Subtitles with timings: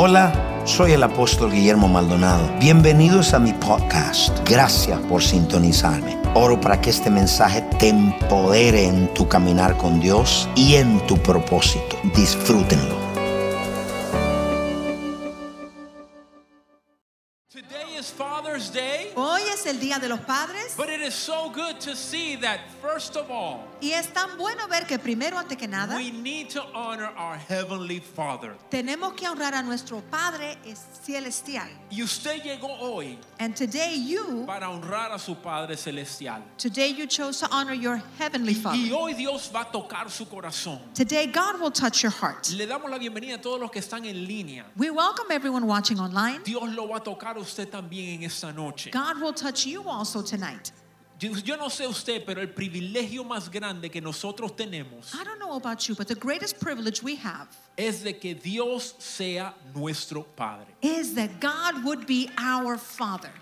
[0.00, 2.48] Hola, soy el apóstol Guillermo Maldonado.
[2.60, 4.48] Bienvenidos a mi podcast.
[4.48, 6.16] Gracias por sintonizarme.
[6.34, 11.16] Oro para que este mensaje te empodere en tu caminar con Dios y en tu
[11.16, 11.96] propósito.
[12.14, 12.96] Disfrútenlo.
[19.16, 23.16] Hoy el Día de los Padres but it is so good to see that first
[23.16, 26.62] of all, y es tan bueno ver que primero, ante que nada, we need to
[26.74, 28.56] honor our Heavenly Father.
[28.70, 31.68] tenemos que honrar a nuestro Padre es- celestial.
[31.90, 36.42] Y usted llegó hoy And today you, para honrar a su Padre Celestial.
[36.56, 38.92] today you chose to honor your heavenly Y Father.
[38.94, 40.80] hoy Dios va a tocar su corazón.
[40.94, 42.50] Today God will touch your heart.
[42.50, 44.64] Le damos la bienvenida a todos los que están en línea.
[44.76, 46.40] We welcome everyone watching online.
[46.44, 48.90] Dios lo va a tocar a usted también en esta noche.
[48.90, 50.72] God will touch you also tonight.
[51.20, 55.40] Yo, yo no sé usted, pero el privilegio más grande que nosotros tenemos I don't
[55.40, 60.22] know about you, but the greatest privilege we have es de que Dios sea nuestro
[60.36, 60.66] Padre.
[60.80, 63.32] is that God would be our Father.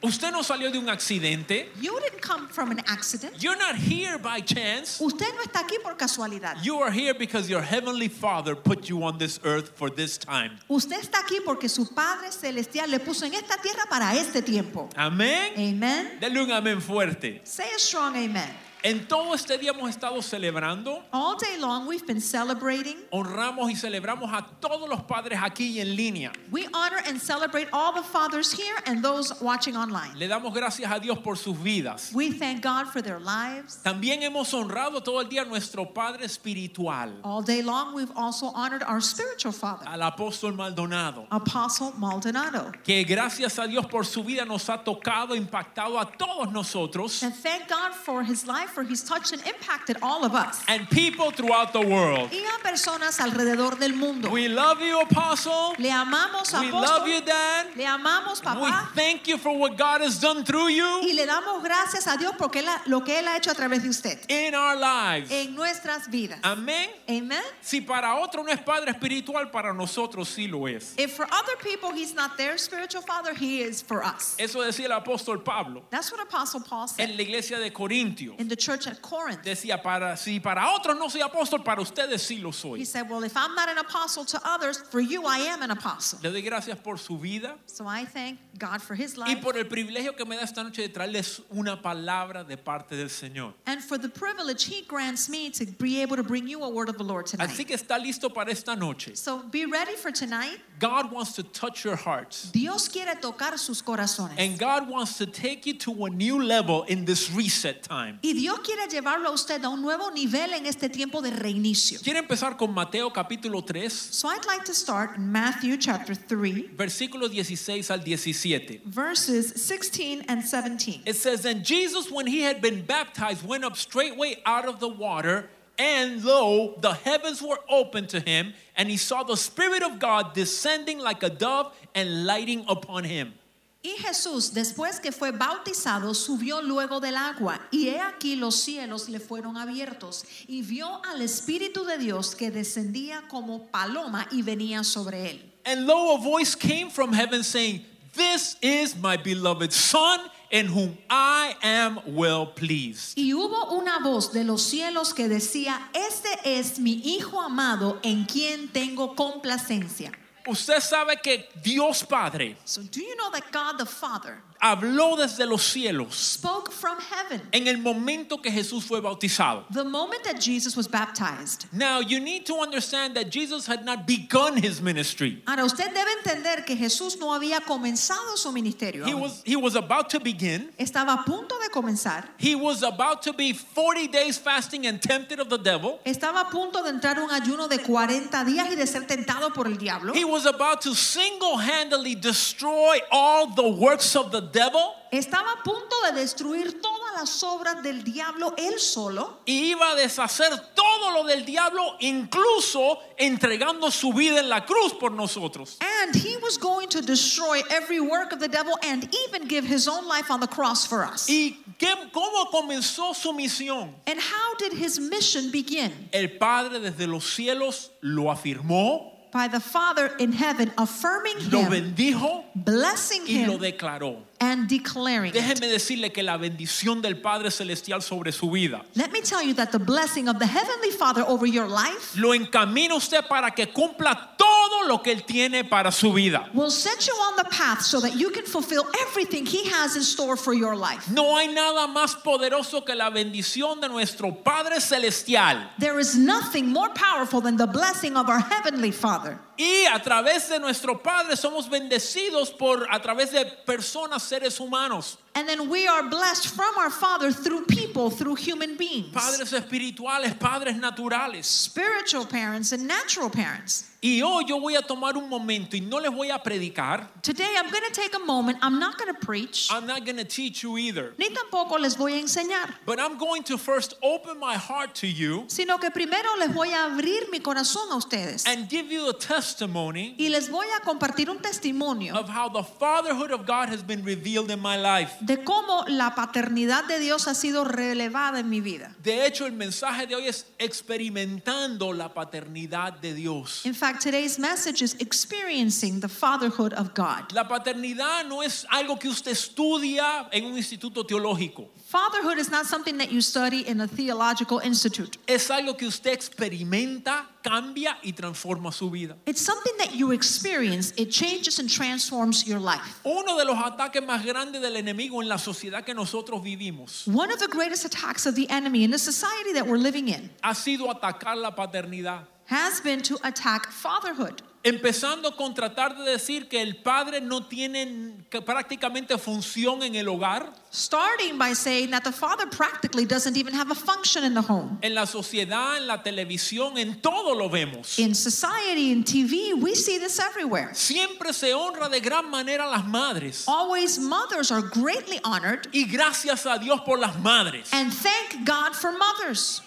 [0.00, 1.70] Usted no salió de un accidente.
[1.80, 3.42] You didn't come from an accident.
[3.42, 5.00] You're not here by chance.
[5.00, 6.62] Usted no está aquí por casualidad.
[6.62, 10.52] You are here because your heavenly Father put you on this earth for this time.
[10.68, 14.88] Usted está aquí porque su Padre Celestial le puso en esta tierra para este tiempo.
[14.96, 15.52] Amén.
[15.56, 16.18] Amen.
[16.20, 17.40] Denle un amén fuerte.
[17.44, 18.67] Say a strong amen.
[18.84, 22.96] En todo este día hemos estado celebrando, All day long we've been celebrating.
[23.10, 26.32] honramos y celebramos a todos los padres aquí y en línea.
[26.52, 30.16] We honor and celebrate all the fathers here and those watching online.
[30.16, 32.12] Le damos gracias a Dios por sus vidas.
[32.14, 33.80] We thank God for their lives.
[33.82, 38.46] También hemos honrado todo el día a nuestro Padre espiritual, All day long we've also
[38.54, 42.72] honored our spiritual father, al apóstol Maldonado, Apostle Maldonado.
[42.84, 47.34] que gracias a Dios por su vida nos ha tocado, impactado a todos nosotros And
[47.34, 50.62] thank God for his life, for he's touched and impacted all of us.
[50.68, 52.30] and people throughout the world.
[52.32, 54.30] Y a personas alrededor del mundo.
[54.30, 55.74] We love you, Apostle.
[55.78, 57.26] Le amamos, We love you, apóstol.
[57.26, 57.66] Dad.
[57.76, 58.88] Le amamos, We papá.
[58.94, 62.32] thank you for what God has done through you Y le damos gracias a Dios
[62.38, 65.30] porque él lo que Él ha hecho a través de usted in our lives.
[65.30, 66.38] en nuestras vidas.
[66.42, 66.88] Amén.
[67.08, 67.42] Amen.
[67.60, 70.94] Si para otro no es padre espiritual, para nosotros sí lo es.
[70.98, 74.34] If for other people He's not their spiritual father, He is for us.
[74.38, 78.38] Eso decía el apóstol Pablo That's what Apostle Paul said en la iglesia de Corintios.
[78.38, 79.42] in the church at Corinth.
[79.42, 82.80] Decía, para, si para otros no soy apóstol, para ustedes sí lo soy.
[82.80, 85.70] He said, Well, if I'm not an apostle to others, for you I am an
[85.70, 86.18] apostle.
[86.22, 89.56] Le doy gracias por su vida So I thank God for His y life por
[89.56, 93.52] el privilegio que me da esta noche de traerles una palabra de parte del Señor.
[93.66, 96.88] and for the privilege He grants me to be able to bring you a word
[96.88, 97.66] of the Lord Así tonight.
[97.68, 99.16] que está listo para esta noche.
[99.16, 100.58] So be ready for tonight.
[100.78, 102.50] God wants to touch your hearts.
[102.52, 104.34] Dios quiere tocar sus corazones.
[104.38, 108.18] And God wants to take you to a new level in this reset time.
[108.22, 112.00] Y Dios quiere llevarlo a usted a un nuevo nivel en este tiempo de reinicio.
[112.02, 116.70] Quiero empezar con Mateo capítulo 3, So I'd like to start in Matthew chapter 3,
[116.76, 118.80] versículos 16 al 17.
[118.84, 121.02] verses 16 and 17.
[121.06, 124.88] It says, And Jesus, when he had been baptized, went up straightway out of the
[124.88, 125.48] water,
[125.78, 130.34] and lo, the heavens were opened to him, and he saw the Spirit of God
[130.34, 133.34] descending like a dove and lighting upon him.
[133.80, 139.08] Y Jesús, después que fue bautizado, subió luego del agua, y he aquí los cielos
[139.08, 144.82] le fueron abiertos, y vio al Espíritu de Dios que descendía como paloma y venía
[144.82, 145.52] sobre él.
[145.64, 147.84] And lo, a voice came from heaven saying,
[148.14, 150.18] This is my beloved Son,
[150.50, 153.16] in whom I am well pleased.
[153.16, 158.24] Y hubo una voz de los cielos que decía, este es mi Hijo amado en
[158.24, 160.10] quien tengo complacencia.
[160.48, 165.46] Usted sabe que Dios Padre So do you know that God the Father habló desde
[165.46, 169.64] los cielos spoke from heaven en el momento que Jesús fue bautizado.
[169.72, 171.66] the moment that Jesus was baptized?
[171.72, 175.42] Now, you need to understand that Jesus had not begun his ministry.
[175.46, 179.04] Ahora usted debe entender que Jesús no había comenzado su ministerio.
[179.04, 179.20] He aún.
[179.20, 180.70] was, he was about to begin.
[180.78, 182.24] Estaba a punto de comenzar.
[182.38, 186.00] He was about to be 40 days fasting and tempted of the devil.
[186.04, 189.66] Estaba a punto de entrar un ayuno de 40 días y de ser tentado por
[189.66, 190.12] el diablo.
[190.14, 194.92] He was about to single handedly destroy all the works of the devil.
[195.10, 199.38] Estaba a punto de destruir todas las obras del diablo él solo.
[199.46, 204.92] Y iba a deshacer todo lo del diablo, incluso entregando su vida en la cruz
[204.98, 205.78] por nosotros.
[205.80, 209.88] And he was going to destroy every work of the devil and even give his
[209.88, 211.26] own life on the cross for us.
[211.28, 213.94] ¿Y qué- cómo comenzó su misión?
[214.06, 216.08] And how did his mission begin?
[216.12, 221.70] El Padre desde los cielos lo afirmó, By the Father in heaven affirming lo him,
[221.70, 224.22] bendijo blessing y lo him, declaró.
[224.40, 225.60] And declaring it.
[225.60, 229.70] Decirle que la bendición del Padre Celestial sobre su vida Let me tell you that
[229.70, 234.36] the blessing of the Heavenly Father over your life lo encamina usted para que cumpla
[234.36, 236.48] todo lo que Él tiene para su vida.
[236.54, 240.02] will set you on the path so that you can fulfill everything He has in
[240.02, 241.10] store for your life.
[241.10, 245.68] No hay nada más poderoso que la bendición de nuestro Padre Celestial.
[245.78, 249.38] There is nothing more powerful than the blessing of our Heavenly Father.
[249.58, 255.18] Y a través de nuestro Padre somos bendecidos por a través de personas, seres humanos,
[255.34, 260.38] And then we are blessed from our Father through people, through human beings, padres espirituales,
[260.38, 261.44] padres naturales.
[261.44, 263.84] spiritual parents and natural parents.
[264.00, 267.08] Y hoy yo voy a tomar un momento y no les voy a predicar.
[267.20, 268.58] Today I'm going to take a moment.
[268.62, 271.14] I'm not going to preach, I'm not going to teach you either.
[271.18, 275.08] ni tampoco les voy a enseñar, But I'm going to first open my heart to
[275.08, 279.08] you sino que primero les voy a abrir mi corazón a ustedes and give you
[279.08, 283.68] a testimony y les voy a compartir un testimonio of how the fatherhood of God
[283.68, 285.17] has been revealed in my life.
[285.20, 288.94] De cómo la paternidad de Dios ha sido relevada en mi vida.
[289.02, 293.64] De hecho, el mensaje de hoy es experimentando la paternidad de Dios.
[293.64, 297.32] In fact, today's message is experiencing the fatherhood of God.
[297.32, 301.70] La paternidad no es algo que usted estudia en un instituto teológico.
[301.88, 305.16] Fatherhood is not something that you study in a theological institute.
[305.26, 309.16] Es algo que usted experimenta, cambia y transforma su vida.
[309.24, 313.00] It's something that you experience, it changes and transforms your life.
[313.06, 317.32] Uno de los ataques más grandes del enemigo en la sociedad que nosotros vivimos One
[317.32, 320.52] of the greatest attacks of the enemy in the society that we're living in ha
[320.52, 322.26] sido atacar la paternidad.
[322.44, 324.42] has been to attack fatherhood.
[324.68, 330.52] Empezando con tratar de decir que el padre no tiene prácticamente función en el hogar,
[330.70, 334.78] Starting by saying that the father practically doesn't even have a function in the home.
[334.82, 337.98] en la sociedad, en la televisión, en todo lo vemos.
[337.98, 340.70] In society, in TV, we see this everywhere.
[340.74, 343.44] Siempre se honra de gran manera a las madres.
[343.48, 347.68] Always mothers are greatly honored, Y gracias a Dios por las madres.
[347.72, 349.62] and thank God for mothers.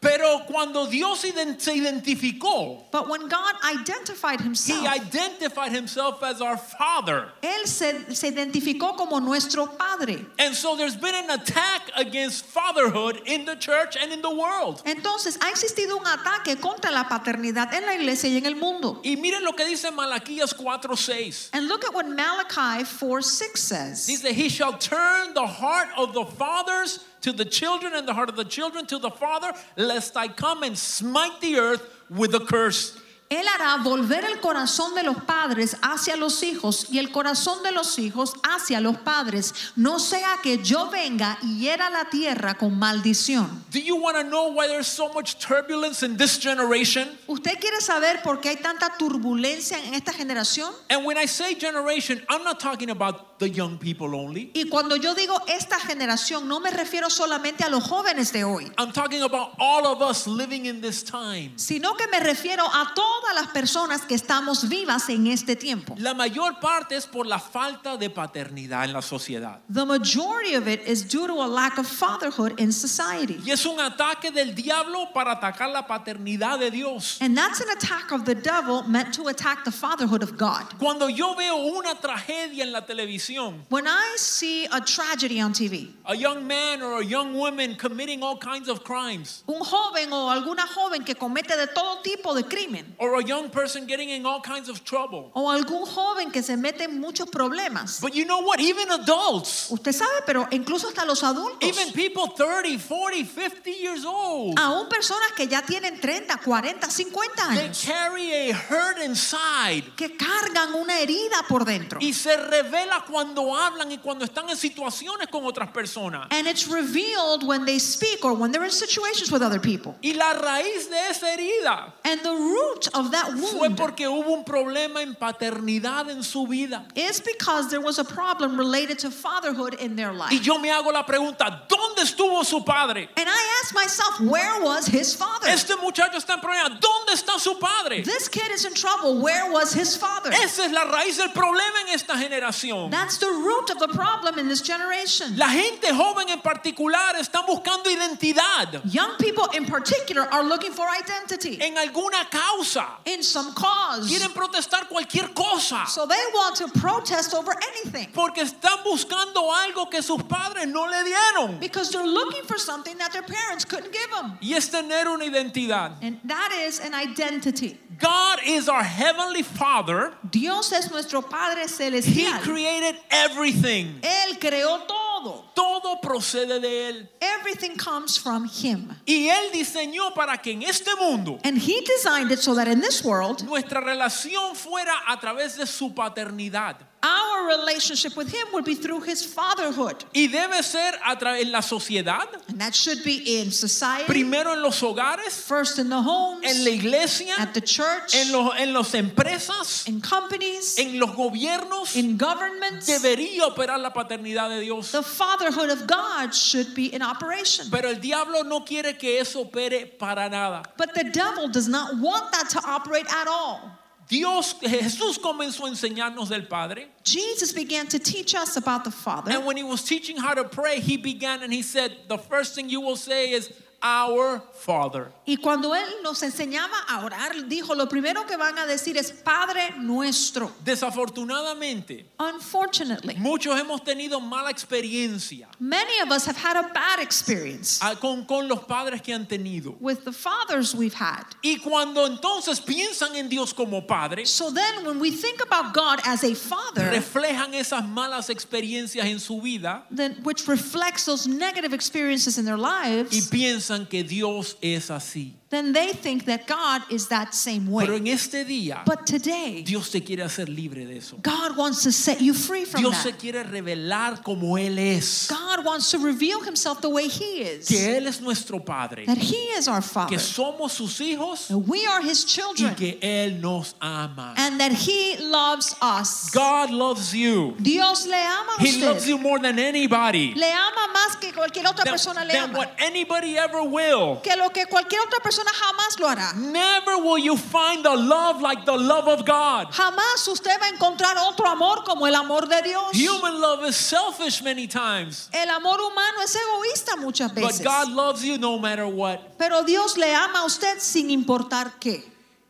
[0.00, 1.30] Pero cuando Dios se
[1.74, 7.32] identificó, But when God identified himself, He identified Himself as our Father.
[7.42, 10.24] Él se, se identificó como nuestro Padre.
[10.38, 14.82] And so there's been an attack against fatherhood in the church and in the world.
[14.84, 19.00] Entonces ha existido un ataque contra la paternidad en la iglesia y en el mundo.
[19.04, 21.50] Y miren lo que dice Malaquías 4:6.
[21.52, 24.06] And look at what Malachi 4 6 says.
[24.06, 28.28] Dice, He shall turn the heart of the fathers to the children and the heart
[28.28, 29.52] of the children to the father,
[29.88, 32.94] lest I come and smite the earth with a curse.
[33.30, 37.72] Él hará volver el corazón de los padres hacia los hijos y el corazón de
[37.72, 42.78] los hijos hacia los padres, no sea que yo venga y hiera la tierra con
[42.78, 43.64] maldición.
[43.70, 47.06] Do you want to know why there's so much turbulence in this generation?
[47.26, 50.72] ¿Usted quiere saber por qué hay tanta turbulencia en esta generación?
[50.88, 54.50] And when I say generation, I'm not talking about the young people only.
[54.54, 58.70] Y cuando yo digo esta generación, no me refiero solamente a los jóvenes de hoy,
[58.78, 61.52] I'm talking about all of us living in this time.
[61.56, 65.94] sino que me refiero a todas las personas que estamos vivas en este tiempo.
[65.98, 69.60] La mayor parte es por la falta de paternidad en la sociedad.
[69.72, 73.40] The majority of it is due to a lack of fatherhood in society.
[73.44, 77.18] Y es un ataque del diablo para atacar la paternidad de Dios.
[77.20, 80.64] And that's an attack of the devil meant to attack the fatherhood of God.
[80.78, 83.27] Cuando yo veo una tragedia en la televisión,
[83.68, 88.22] When I see a tragedy on TV, a young man or a young woman committing
[88.22, 92.42] all kinds of crimes, un joven o alguna joven que comete de todo tipo de
[92.44, 95.30] crimen, or a young person getting in all kinds of trouble.
[95.34, 98.60] o algún joven que se mete en muchos problemas, But you know what?
[98.60, 104.06] Even adults, usted sabe, pero incluso hasta los adultos, even people 30, 40, 50 years
[104.06, 109.84] old, aún personas que ya tienen 30, 40, 50 they años, carry a hurt inside.
[109.96, 111.98] que cargan una herida por dentro.
[112.00, 116.26] Y se revela cuando hablan y cuando están en situaciones con otras personas.
[116.30, 119.96] And it's revealed when they speak or when they're in situations with other people.
[120.02, 124.32] Y la raíz de esa herida And the root of that fue wound porque hubo
[124.32, 126.84] un problema en paternidad en su vida.
[126.94, 130.42] is because there was a problem related to fatherhood in their Y life.
[130.42, 133.08] yo me hago la pregunta, ¿dónde estuvo su padre?
[133.16, 135.48] And I asked myself, where was his father?
[135.48, 138.02] Este muchacho está en problema, ¿dónde está su padre?
[138.02, 139.20] This kid is in trouble.
[139.20, 140.30] Where was his father?
[140.32, 142.90] Esa es la raíz del problema en esta generación.
[143.08, 145.34] That's the root of the problem in this generation.
[145.38, 150.84] La gente joven en particular está buscando identidad Young people in particular are looking for
[150.86, 152.84] identity en alguna causa.
[153.06, 154.10] in some cause.
[154.10, 159.90] Quieren protestar cualquier cosa So they want to protest over anything porque están buscando algo
[159.90, 161.58] que sus padres no le dieron.
[161.60, 164.36] because they're looking for something that their parents couldn't give them.
[164.42, 165.92] Y es tener una identidad.
[166.02, 167.78] And that is an identity.
[167.98, 170.12] God is our heavenly Father.
[170.30, 174.00] Dios es nuestro Padre He created everything.
[174.02, 175.50] Él creó todo.
[175.54, 177.08] Todo procede de Él.
[177.20, 178.88] Everything comes from Him.
[179.04, 182.80] Y Él diseñó para que en este mundo And He designed it so that in
[182.80, 186.87] this world, nuestra relación fuera a través de su paternidad.
[187.02, 190.04] Our relationship with Him would be through His fatherhood.
[190.14, 194.52] Y debe ser a través en la sociedad, And that should be in society, primero
[194.52, 198.52] en los hogares, first in the homes, en la iglesia, at the church, en, los,
[198.56, 201.94] en las empresas, in companies, en los gobiernos.
[201.96, 202.86] in governments.
[202.86, 204.92] Debería operar la paternidad de Dios.
[204.92, 207.66] The fatherhood of God should be in operation.
[207.70, 210.62] Pero el diablo no quiere que eso opere para nada.
[210.76, 213.77] But the devil does not want that to operate at all.
[214.08, 216.88] Dios, Jesús comenzó a enseñarnos del Padre.
[217.04, 219.30] Jesus began to teach us about the Father.
[219.30, 222.54] And when he was teaching how to pray, he began and he said, The first
[222.54, 225.12] thing you will say is, Our Father.
[225.24, 229.12] Y cuando Él nos enseñaba a orar, dijo, lo primero que van a decir es
[229.12, 230.50] Padre nuestro.
[230.64, 237.78] Desafortunadamente, Unfortunately, muchos hemos tenido mala experiencia many of us have had a bad experience
[237.82, 239.76] ah, con, con los padres que han tenido.
[239.80, 241.24] with the fathers we've had.
[241.42, 246.00] Y cuando entonces piensan en Dios como Padre, So then when we think about God
[246.04, 251.72] as a father, reflejan esas malas experiencias en su vida then which reflects those negative
[251.72, 253.30] experiences in their y lives,
[253.68, 255.37] piensan que Dios es así.
[255.50, 257.96] Then they think that God is that same Pero way.
[257.96, 261.16] en este día, But today, Dios te quiere hacer libre de eso.
[261.22, 263.18] God wants to set you free from Dios se that.
[263.18, 265.26] quiere revelar como Él es.
[265.28, 267.66] God wants to reveal himself the way he is.
[267.68, 269.06] Que Él es nuestro Padre.
[269.06, 270.10] That he is our father.
[270.10, 272.74] Que somos sus hijos That we are his y children.
[272.74, 274.34] que Él nos ama.
[274.36, 276.28] And that he loves us.
[276.30, 277.54] God loves you.
[277.58, 280.34] Dios le ama a He loves you more than anybody.
[280.34, 282.58] Le ama más que cualquier otra Than, persona le than ama.
[282.58, 284.16] what anybody ever will.
[284.22, 286.32] Que lo que cualquier otra persona jamás lo hará.
[286.34, 289.72] Never will you find a love like the love of God.
[289.72, 292.92] Jamás usted va a encontrar otro amor como el amor de Dios.
[292.94, 295.28] Human love is selfish many times.
[295.32, 297.64] El amor humano es egoísta muchas But veces.
[297.64, 299.18] God loves you no matter what.
[299.38, 302.02] Pero Dios le ama a usted sin importar qué.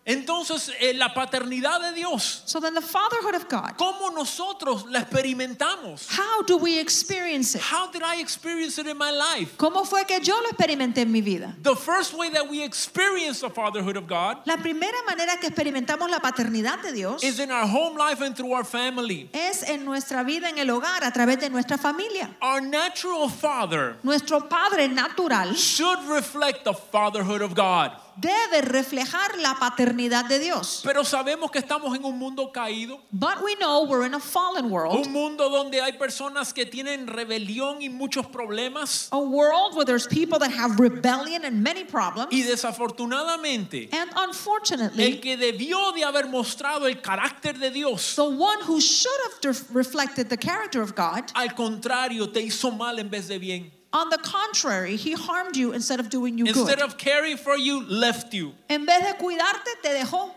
[0.09, 5.01] Entonces, eh, la paternidad de Dios, So then the fatherhood of God, ¿cómo nosotros la
[5.01, 6.09] experimentamos?
[6.09, 7.61] how do we experience it?
[7.61, 9.57] How did I experience it in my life?
[9.59, 11.55] ¿Cómo fue que yo lo experimenté en mi vida?
[11.63, 16.11] The first way that we experience the fatherhood of God La primera manera que experimentamos
[16.11, 19.29] la paternidad de Dios is in our home life and through our family.
[19.35, 22.31] es en nuestra vida en el hogar a través de nuestra familia.
[22.41, 27.93] Our natural father Nuestro padre natural should reflect the fatherhood of God.
[28.21, 30.81] Debe reflejar la paternidad de Dios.
[30.85, 34.71] Pero sabemos que estamos en un mundo caído, But we know we're in a fallen
[34.71, 39.09] world, un mundo donde hay personas que tienen rebelión y muchos problemas.
[39.13, 42.33] a world where there's people that have rebellion and many problems.
[42.33, 48.23] Y desafortunadamente, And el unfortunately, que debió de haber mostrado el carácter de Dios, the
[48.25, 53.09] one who should have reflected the character of God, al contrario, te hizo mal en
[53.11, 53.73] vez de bien.
[53.93, 56.73] On the contrary, he harmed you instead of doing you Instead good.
[56.73, 58.55] Instead of caring for you, left you.
[58.69, 60.31] En vez de cuidarte, te dejó.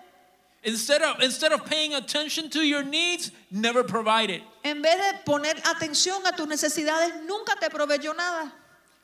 [0.63, 4.41] Instead of, instead of paying attention to your needs, never provided.
[4.63, 8.53] En vez de poner atención a tus necesidades, nunca te proveyó nada.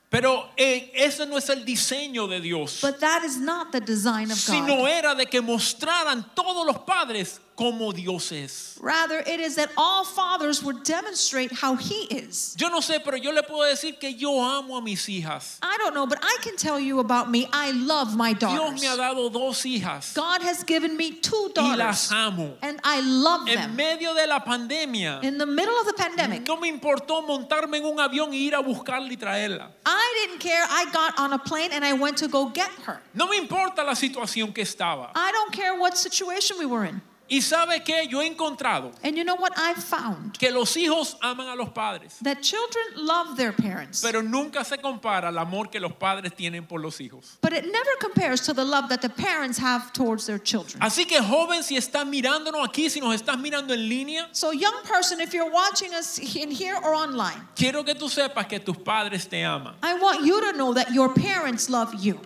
[0.09, 4.31] Pero eh, ese no es el diseño de Dios, But that is not the design
[4.31, 4.53] of God.
[4.53, 8.77] sino era de que mostraran todos los padres cómo Dios es.
[8.79, 12.55] Rather, it is that all fathers would demonstrate how He is.
[12.57, 15.57] Yo no sé, pero yo le puedo decir que yo amo a mis hijas.
[15.63, 17.47] I don't know, but I can tell you about me.
[17.51, 18.81] I love my Dios daughters.
[18.81, 22.57] me ha dado dos hijas God has given me two y las daughters, amo.
[22.61, 23.75] and I love En them.
[23.75, 27.85] medio de la pandemia, In the middle of the pandemic, no me importó montarme en
[27.85, 29.69] un avión e ir a buscarla y traerla.
[29.85, 30.63] I didn't care.
[30.69, 33.01] I got on a plane and I went to go get her.
[33.15, 35.11] No me importa la situación que estaba.
[35.15, 37.01] I don't care what situation we were in.
[37.29, 40.37] Y sabe que yo he encontrado And you know what I've found?
[40.37, 44.01] que los hijos aman a los padres, That children love their parents.
[44.01, 47.37] pero nunca se compara el amor que los padres tienen por los hijos.
[47.41, 50.81] But it never compares to the love that the parents have towards their children.
[50.81, 54.83] Así que joven, si estás mirándonos aquí, si nos estás mirando en línea, So, young
[54.83, 58.77] person, if you're watching us in here or online, quiero que tú sepas que tus
[58.77, 62.19] padres te aman I want you to know that your parents love you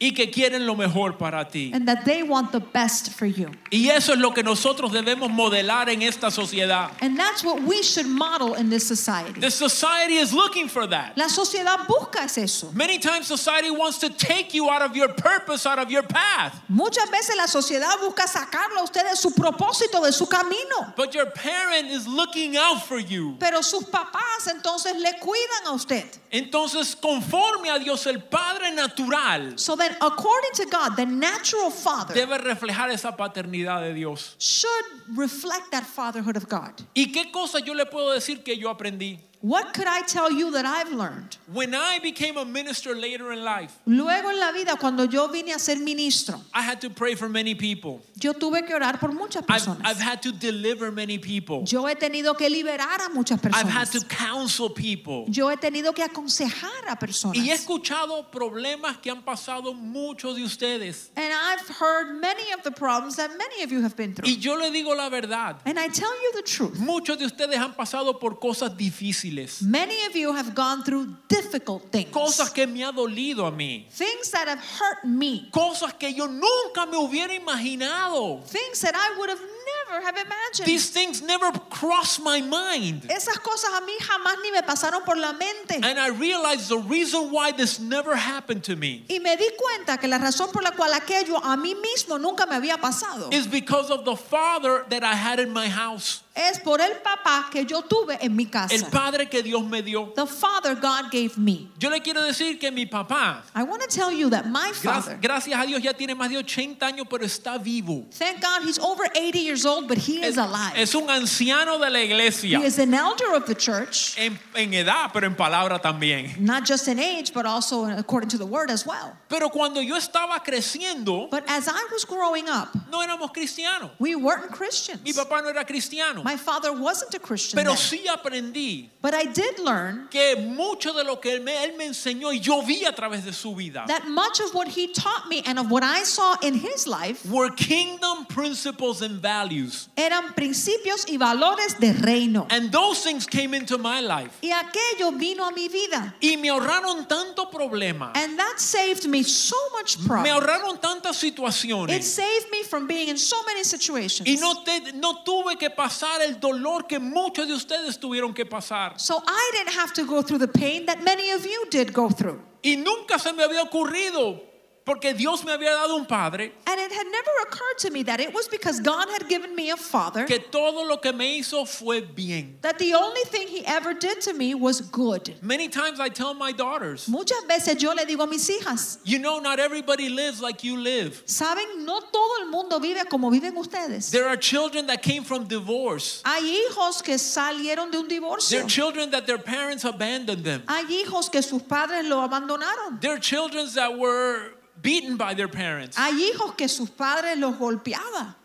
[0.00, 1.72] y que quieren lo mejor para ti.
[1.74, 3.50] and that they want the best for you.
[3.70, 6.90] Y eso es lo que nosotros debemos modelar en esta sociedad.
[7.00, 9.40] And that's what we should model in this society.
[9.40, 11.16] The society is looking for that.
[11.16, 12.70] La sociedad busca es eso.
[12.72, 16.60] Many times society wants to take you out of your purpose, out of your path.
[16.68, 20.92] Muchas veces la sociedad busca sacarlo a usted de su propósito, de su camino.
[20.96, 23.36] But your parent is looking out for you.
[23.40, 26.04] Pero sus papás entonces le cuidan a usted.
[26.30, 32.38] Entonces, conforme a Dios el Padre natural, So according to God, the natural father debe
[32.38, 34.36] reflejar esa paternidad de Dios.
[34.38, 34.84] should
[35.16, 36.72] reflect that fatherhood of God.
[36.94, 39.18] ¿Y qué cosa yo le puedo decir que yo aprendí?
[39.40, 41.36] What could I tell you that I've learned?
[41.52, 45.52] When I became a minister later in life, Luego en la vida, cuando yo vine
[45.52, 48.02] a ser ministro, I had to pray for many people.
[48.20, 49.80] yo tuve que orar por muchas I've, personas.
[49.84, 51.62] I've had to deliver many people.
[51.68, 54.00] Yo he tenido que liberar a muchas I've had personas.
[54.00, 55.26] to counsel people.
[55.28, 57.36] Yo he tenido que aconsejar a personas.
[57.36, 61.10] Y he escuchado problemas que han pasado muchos de ustedes.
[61.14, 64.28] And I've heard many of the problems that many of you have been through.
[64.28, 65.60] Y yo le digo la verdad.
[65.64, 66.76] And I tell you the truth.
[66.80, 69.27] Muchos de ustedes han pasado por cosas difíciles.
[69.62, 72.10] Many of you have gone through difficult things.
[72.10, 73.86] Cosas que me ha dolido a mí.
[73.90, 75.48] Things that have hurt me.
[75.52, 78.44] Cosas que yo nunca me hubiera imaginado.
[78.44, 80.66] Things that I would have never have imagined.
[80.66, 83.02] These things never crossed my mind.
[83.08, 85.80] Esas cosas a mí jamás ni me pasaron por la mente.
[85.82, 89.98] And I realized the reason why this never happened to me Y me di cuenta
[89.98, 93.46] que la razón por la cual aquello a mí mismo nunca me había pasado is
[93.46, 96.22] because of the father that I had in my house.
[96.38, 98.90] Es por el papá que yo tuve en mi El casa.
[98.90, 100.12] padre que Dios me dio.
[100.14, 101.68] The father God gave me.
[101.78, 105.18] Yo le quiero decir que mi papá, I want to tell you that my father,
[105.20, 108.06] gracias a Dios, ya tiene más de 80 años, pero está vivo.
[108.16, 110.72] thank God he's over 80 years old, but he is Es, alive.
[110.76, 112.60] es un anciano de la iglesia.
[112.60, 116.38] He is an elder of the church, En, en edad, pero en palabra también.
[116.40, 119.16] not just in age, but also according to the word as well.
[119.28, 123.90] Pero cuando yo estaba creciendo, But as I was growing up, no éramos cristianos.
[123.98, 125.02] we weren't Christians.
[125.04, 126.22] Mi papá no era cristiano.
[126.28, 127.56] My father wasn't a Christian.
[127.56, 127.78] Pero then.
[127.78, 131.86] sí aprendí But I did learn que mucho de lo que él me, él me
[131.86, 135.26] enseñó y yo vi a través de su vida that much of what he taught
[135.30, 139.88] me and of what I saw in his life were kingdom principles and values.
[139.96, 142.46] eran principios y valores de reino.
[142.50, 144.36] And those things came into my life.
[144.42, 146.14] Y aquello vino a mi vida.
[146.20, 148.12] Y me ahorraron tanto problema.
[148.14, 150.34] And that saved me so much Me problem.
[150.36, 152.02] ahorraron tantas It situaciones.
[152.02, 154.28] saved me from being in so many situations.
[154.28, 158.44] Y no, te- no tuve que pasar el dolor que muchos de ustedes tuvieron que
[158.44, 158.98] pasar.
[158.98, 162.08] So I didn't have to go through the pain that many of you did go
[162.08, 162.40] through.
[162.62, 164.42] Y nunca se me había ocurrido,
[164.88, 168.20] porque Dios me había dado un padre, And it had never occurred to me that
[168.20, 171.66] it was because God had given me a father que todo lo que me hizo
[171.68, 172.56] fue bien.
[172.62, 175.34] that the only thing he ever did to me was good.
[175.42, 179.18] Many times I tell my daughters, Muchas veces yo le digo a mis hijas, you
[179.18, 181.22] know, not everybody lives like you live.
[181.26, 184.10] saben, no todo el mundo vive como viven ustedes.
[184.10, 186.22] There are children that came from divorce.
[186.24, 188.64] Hay hijos que salieron de un There divorcio.
[188.64, 190.62] are children that their parents abandoned them.
[190.66, 193.00] Hay hijos que sus padres lo abandonaron.
[193.02, 195.96] There are children that were beaten by their parents.
[195.96, 198.37] Hay hijos que sus padres los golpeaban.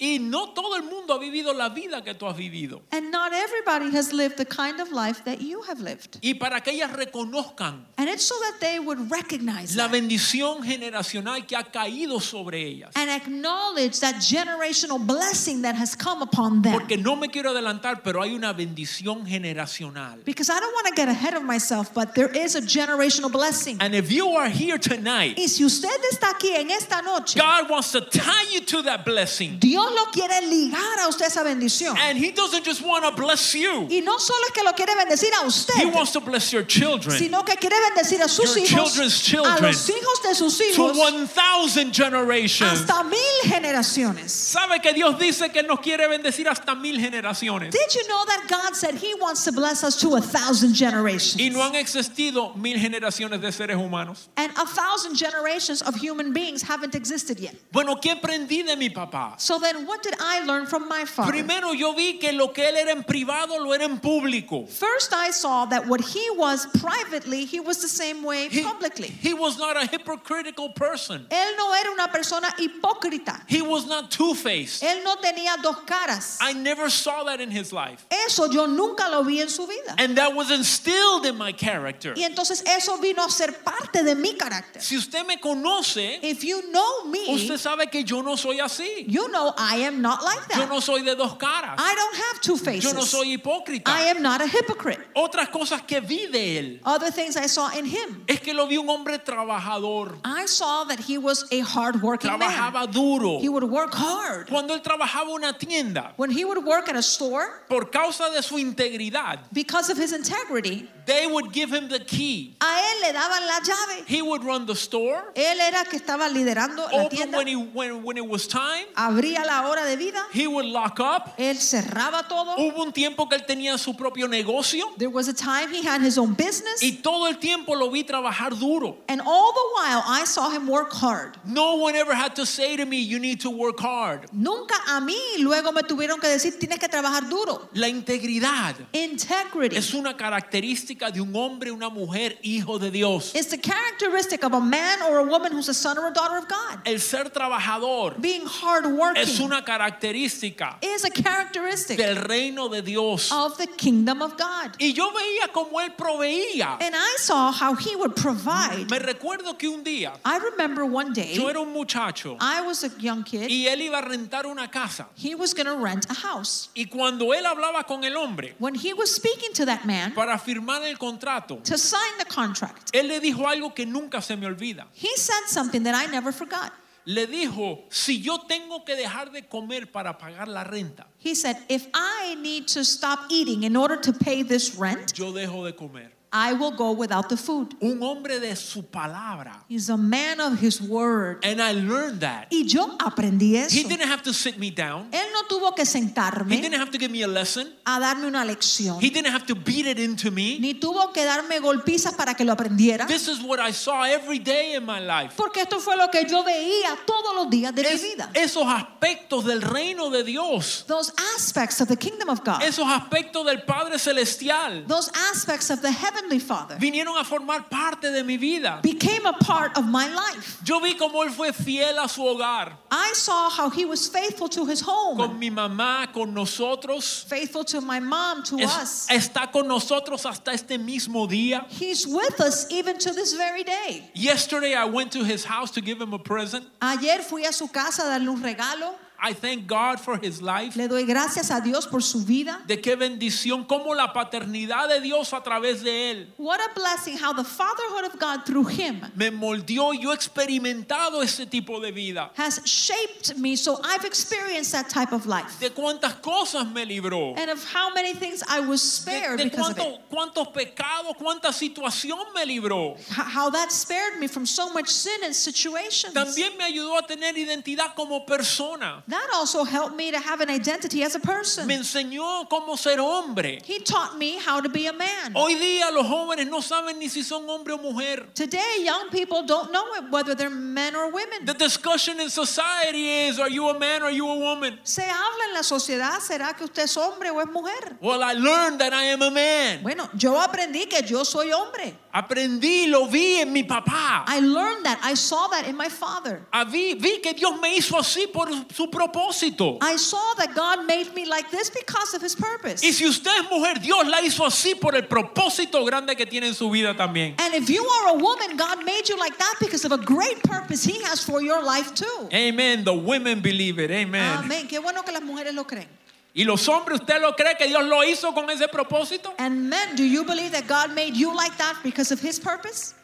[0.00, 2.82] Y no todo el mundo ha vivido la vida que tú has vivido.
[2.92, 6.18] And not everybody has lived the kind of life that you have lived.
[6.22, 11.44] Y para que ellas reconozcan And it's so that they would recognize la bendición generacional
[11.48, 12.92] que ha caído sobre ellas.
[12.94, 16.72] and acknowledge that generational blessing that has come upon them.
[16.78, 20.24] Porque no me quiero adelantar, pero hay una bendición generacional.
[20.24, 23.78] Because I don't want to get ahead of myself, but there is a generational blessing.
[23.80, 27.68] And if you are here tonight, Y si usted está aquí en esta noche, God
[27.68, 29.58] wants to tie you to that blessing.
[29.58, 31.96] Dios lo quiere ligar a usted esa bendición.
[31.98, 34.94] And He doesn't just want to bless you, Y no solo es que lo quiere
[34.94, 38.54] bendecir a He usted, wants to bless your children sino que quiere bendecir a sus
[38.54, 39.62] Your hijos, children's a children.
[39.62, 42.80] los hijos de sus to hijos, 1,000 generations.
[42.80, 44.30] hasta mil generaciones.
[44.32, 47.70] ¿Sabe que Dios dice que nos quiere bendecir hasta mil generaciones?
[47.70, 51.36] Did you know that God said He wants to bless us to a thousand generations?
[51.40, 54.28] Y no han existido mil generaciones de seres humanos.
[54.36, 57.54] And a thousand generations of human beings haven't existed yet.
[57.72, 59.34] Bueno, ¿qué aprendí de mi papá?
[59.40, 61.30] So then, what did I learn from my father?
[61.32, 64.66] Primero yo vi que lo que él era en privado lo era en público.
[64.68, 69.08] First, I saw that what he was privately, he was the same way He, publicly.
[69.08, 71.26] he was not a hypocritical person.
[71.30, 73.42] Él no era una persona hipócrita.
[73.46, 74.82] He was not two-faced.
[74.82, 76.38] Él no tenía dos caras.
[76.40, 78.06] I never saw that in his life.
[78.10, 79.94] Eso yo nunca lo vi en su vida.
[79.98, 82.14] And that was instilled in my character.
[82.16, 84.80] Y entonces eso vino a ser parte de mi carácter.
[84.82, 89.04] Si usted me conoce, If you know me, usted sabe que yo no soy así.
[89.08, 90.68] you know I am not like Yo that.
[90.70, 91.74] no soy de dos caras.
[91.78, 93.10] I don't have two Yo no faces.
[93.10, 93.82] soy hipócrita.
[93.86, 94.98] I am not a hypocrite.
[95.14, 98.24] Otras cosas que vi de él Other things I saw in him.
[98.26, 100.18] es que lo vi un hombre trabajador.
[100.24, 102.40] I saw that he was a hard-working man.
[102.40, 103.40] Trabajaba duro.
[103.40, 104.48] He would work hard.
[104.48, 108.42] Cuando él trabajaba una tienda, When he would work at a store, por causa de
[108.42, 112.56] su integridad, because of his integrity, they would give him the key.
[112.60, 114.04] a él le daban la llave.
[114.06, 118.02] He would run the store, Él era que estaba liderando la tienda, when, he, when,
[118.02, 120.20] when it was time, abría la hora de vida.
[120.32, 121.34] He would lock up.
[121.38, 122.56] Él cerraba todo.
[122.56, 126.00] Hubo un tiempo que él tenía su propio negocio There was a time he had
[126.00, 126.82] his own business.
[126.82, 128.98] y todo el tiempo lo vi trabajar duro.
[129.08, 131.36] And all the while, I saw him work hard.
[131.44, 134.28] No one ever had to say to me, you need to work hard.
[134.32, 137.68] Nunca a mí luego me tuvieron que decir, tienes que trabajar duro.
[137.74, 143.34] La integridad Integrity es una característica de un hombre, una mujer, hijo de Dios.
[143.34, 146.36] is the characteristic of a man or a woman who's a son or a daughter
[146.38, 146.80] of God.
[146.84, 153.30] El ser trabajador Being hardworking es una característica is a characteristic del reino de Dios.
[153.32, 154.76] of the kingdom of God.
[154.78, 156.78] Y yo veía cómo él proveía.
[156.80, 158.88] And I saw how he would provide.
[158.90, 162.84] Me recuerdo que un día I remember one day, yo era un muchacho I was
[162.84, 163.48] a young kid.
[163.48, 165.06] y él iba a rentar una casa.
[165.16, 166.68] He was going to rent a house.
[166.74, 170.38] Y cuando él hablaba con el hombre When he was speaking to that man para
[170.38, 174.46] firmar el contrato, to sign the contract, él le dijo algo que nunca se me
[174.46, 174.84] olvida.
[174.92, 176.72] he said something that I never forgot.
[177.08, 181.56] Le dijo, si yo tengo que dejar de comer para pagar la renta, He said,
[181.70, 185.72] If I need to stop eating in order to pay this rent, yo dejo de
[185.72, 186.12] comer.
[186.30, 187.74] I will go without the food.
[187.80, 189.64] Un hombre de su palabra.
[189.68, 191.42] He's a man of his word.
[191.42, 192.48] And I learned that.
[192.50, 193.88] Y yo aprendí He eso.
[193.88, 195.08] didn't have to sit me down.
[195.10, 197.72] Él no tuvo que He sentarme didn't have to give me a lesson.
[197.86, 200.58] a darme una lección, He didn't have to beat it into me.
[200.60, 204.38] ni tuvo que darme golpizas para que lo aprendiera, This is what I saw every
[204.38, 205.34] day in my life.
[205.36, 208.30] porque esto fue lo que yo veía todos los días de mi Es- vida.
[208.34, 213.46] esos aspectos del reino de Dios, Those aspects of the kingdom of God, esos aspectos
[213.46, 218.36] del Padre Celestial, those aspects of the heavenly Father vinieron a formar parte de mi
[218.36, 218.80] vida.
[218.82, 220.58] became a part of my life.
[220.64, 224.48] Yo vi cómo él fue fiel a su hogar, I saw how he was faithful
[224.48, 227.24] to his home, con mi mamá, con nosotros.
[227.28, 229.06] faithful to my mom, to Es- us.
[229.08, 231.64] está con nosotros hasta este mismo día.
[231.68, 234.10] He's with us even to this very day.
[234.14, 236.64] Yesterday I went to his house to give him a present.
[236.82, 238.94] Ayer fui a su casa a darle un regalo.
[239.20, 240.76] I thank God for his life.
[240.76, 242.62] Le doy gracias a Dios por su vida.
[242.68, 247.16] De qué bendición, cómo la paternidad de Dios a través de él What a blessing
[247.18, 249.92] how the fatherhood of God through him me moldeó.
[249.92, 252.30] Yo he experimentado ese tipo de vida.
[252.36, 255.58] has shaped me so I've experienced that type of life.
[255.58, 257.34] De cuántas cosas me libró.
[257.36, 259.84] And of how many things I was De, spared de because of it.
[259.84, 262.96] cuánto- cuántos pecados, cuánta situación me libró.
[263.10, 266.14] How that spared me from so much sin and situations.
[266.14, 269.02] También me ayudó a tener identidad como persona.
[269.08, 271.66] That also helped me to have an identity as a person.
[271.66, 273.58] Me enseñó cómo ser hombre.
[273.64, 275.32] He taught me how to be a man.
[275.34, 278.26] Hoy día los jóvenes no saben ni si son hombre o mujer.
[278.34, 281.46] Today, young people don't know whether they're men or women.
[281.46, 284.78] The discussion in society is are you a man or are you a woman?
[284.84, 287.96] Se habla en la sociedad, ¿será que usted es hombre o es mujer?
[288.02, 289.82] Well, I learned that I am a man.
[289.82, 291.96] Bueno, yo aprendí que yo soy hombre.
[292.12, 294.24] Aprendí, lo vi en mi papá.
[294.26, 294.98] I learned that.
[295.02, 296.46] I saw that in my father.
[296.70, 299.78] Vi, vi que Dios me hizo así por su propósito.
[299.80, 302.82] I saw that God made me like this because of his purpose.
[302.82, 306.48] Y si usted es mujer, Dios la hizo así por el propósito grande que tiene
[306.48, 307.34] en su vida también.
[307.38, 310.42] And if you are a woman, God made you like that because of a great
[310.42, 312.28] purpose he has for your life too.
[312.32, 312.84] Amen.
[312.84, 313.90] The women believe it.
[313.90, 314.38] Amen.
[314.38, 314.66] Amén.
[314.68, 315.86] Qué bueno que las mujeres lo creen.
[316.34, 319.32] Y los hombres, ¿usted lo cree que Dios lo hizo con ese propósito?
[319.38, 322.94] And men, do you believe that God made you like that because of his purpose?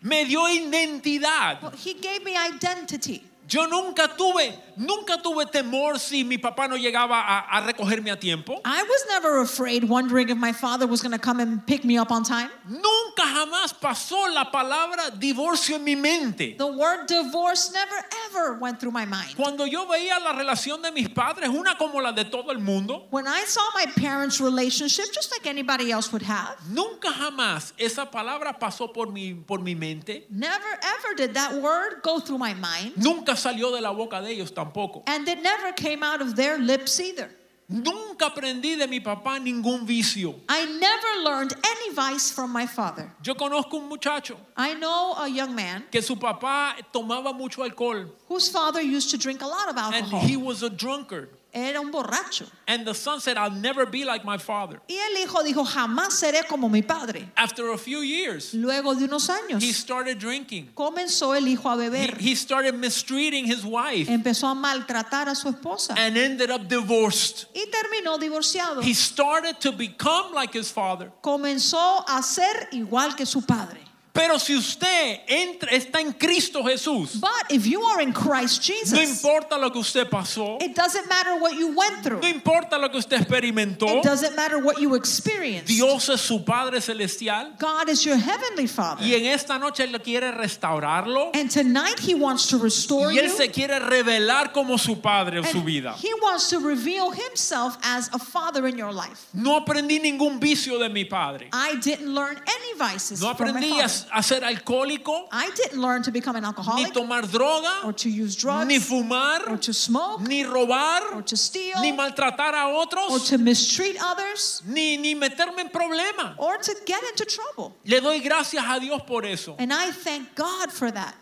[0.00, 1.60] Me dio identidad.
[1.60, 3.24] Well, he gave me identity.
[3.48, 8.16] Yo nunca tuve, nunca tuve temor si mi papá no llegaba a, a recogerme a
[8.16, 8.60] tiempo.
[8.64, 11.98] I was never afraid, wondering if my father was going to come and pick me
[11.98, 12.48] up on time.
[12.68, 16.56] Nunca jamás pasó la palabra divorcio en mi mente.
[16.56, 19.34] The word divorce never ever went through my mind.
[19.36, 23.06] Cuando yo veía la relación de mis padres, una como la de todo el mundo,
[23.10, 28.06] When I saw my parents' relationship, just like anybody else would have, nunca jamás esa
[28.06, 30.24] palabra pasó por mi, por mi mente.
[30.30, 32.92] never ever did that word go through my mind.
[32.96, 34.67] Nunca salió de la boca de ellos tampoco.
[35.06, 37.30] And it never came out of their lips either.
[37.70, 40.34] Nunca aprendí de mi papá ningún vicio.
[40.48, 43.12] I never learned any vice from my father.
[43.22, 48.06] Yo conozco un muchacho I know a young man que su papá tomaba mucho alcohol
[48.26, 50.20] whose father used to drink a lot of alcohol and alcohol.
[50.26, 51.28] he was a drunkard.
[51.52, 52.44] Era un borracho.
[52.66, 54.80] And the son said, I'll never be like my father.
[54.86, 57.30] Y el hijo dijo, jamás seré como mi padre.
[57.36, 60.70] After a few years, Luego de unos años, he started drinking.
[60.74, 62.18] comenzó el hijo a He, beber.
[62.20, 65.94] he started mistreating his wife Empezó a maltratar a su esposa.
[65.96, 67.46] and ended up divorced.
[67.54, 68.82] Y terminó divorciado.
[68.82, 73.80] He started to become like his father, Comenzó a ser igual que su padre.
[74.18, 78.74] Pero si usted entra, está en Cristo Jesús, But if you are in Christ no
[78.74, 82.20] Jesus, importa lo que usted pasó, it doesn't matter what you went through.
[82.20, 85.68] no importa lo que usted experimentó, It doesn't matter what you experienced.
[85.68, 89.04] Dios es su Padre Celestial God is your heavenly Father.
[89.04, 93.26] y en esta noche Él quiere restaurarlo And tonight he wants to restore y Él
[93.28, 93.36] you.
[93.36, 95.94] se quiere revelar como su Padre en su vida.
[96.02, 99.26] he wants to reveal himself as a father in your life.
[99.32, 101.48] No aprendí ningún vicio de mi Padre.
[101.52, 103.82] I didn't learn any vices No from my aprendí father.
[104.12, 108.08] A ser alcohólico, I didn't learn to become an ni alcoholic tomar droga, or to
[108.08, 112.68] use drugs ni or fumar, to smoke ni robar, or to steal ni maltratar a
[112.68, 116.34] or otros, to mistreat others ni, ni meterme en problemas.
[116.38, 117.74] or to get into trouble.
[117.84, 119.56] Le doy gracias a Dios por eso.
[119.58, 121.14] And I thank God for that.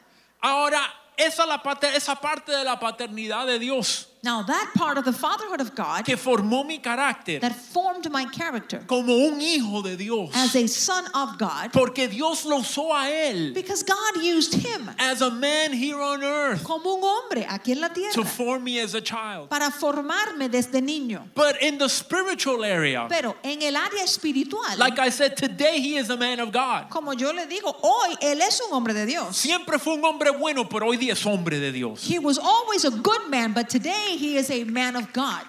[0.43, 0.81] Ahora,
[1.17, 5.05] esa, es la parte, esa parte de la paternidad de Dios Now, that part of
[5.05, 9.83] the fatherhood of God que formó mi carácter that formed my character como un hijo
[9.83, 10.33] de Dios.
[10.35, 14.91] as a son of God Porque Dios lo usó a él because God used him
[14.99, 18.81] as a man here on earth como un hombre aquí en la to form me
[18.81, 19.49] as a child.
[19.49, 21.23] para formarme desde niño.
[21.37, 25.99] But in the spiritual area, Pero en el área espiritual, like I said, today he
[25.99, 26.91] is a man of God.
[26.91, 29.37] como yo le digo, hoy él es un hombre de Dios.
[29.37, 32.03] Siempre fue un hombre bueno, pero hoy día es hombre de Dios.
[32.03, 35.45] He was always a good man, but today he is a man of God.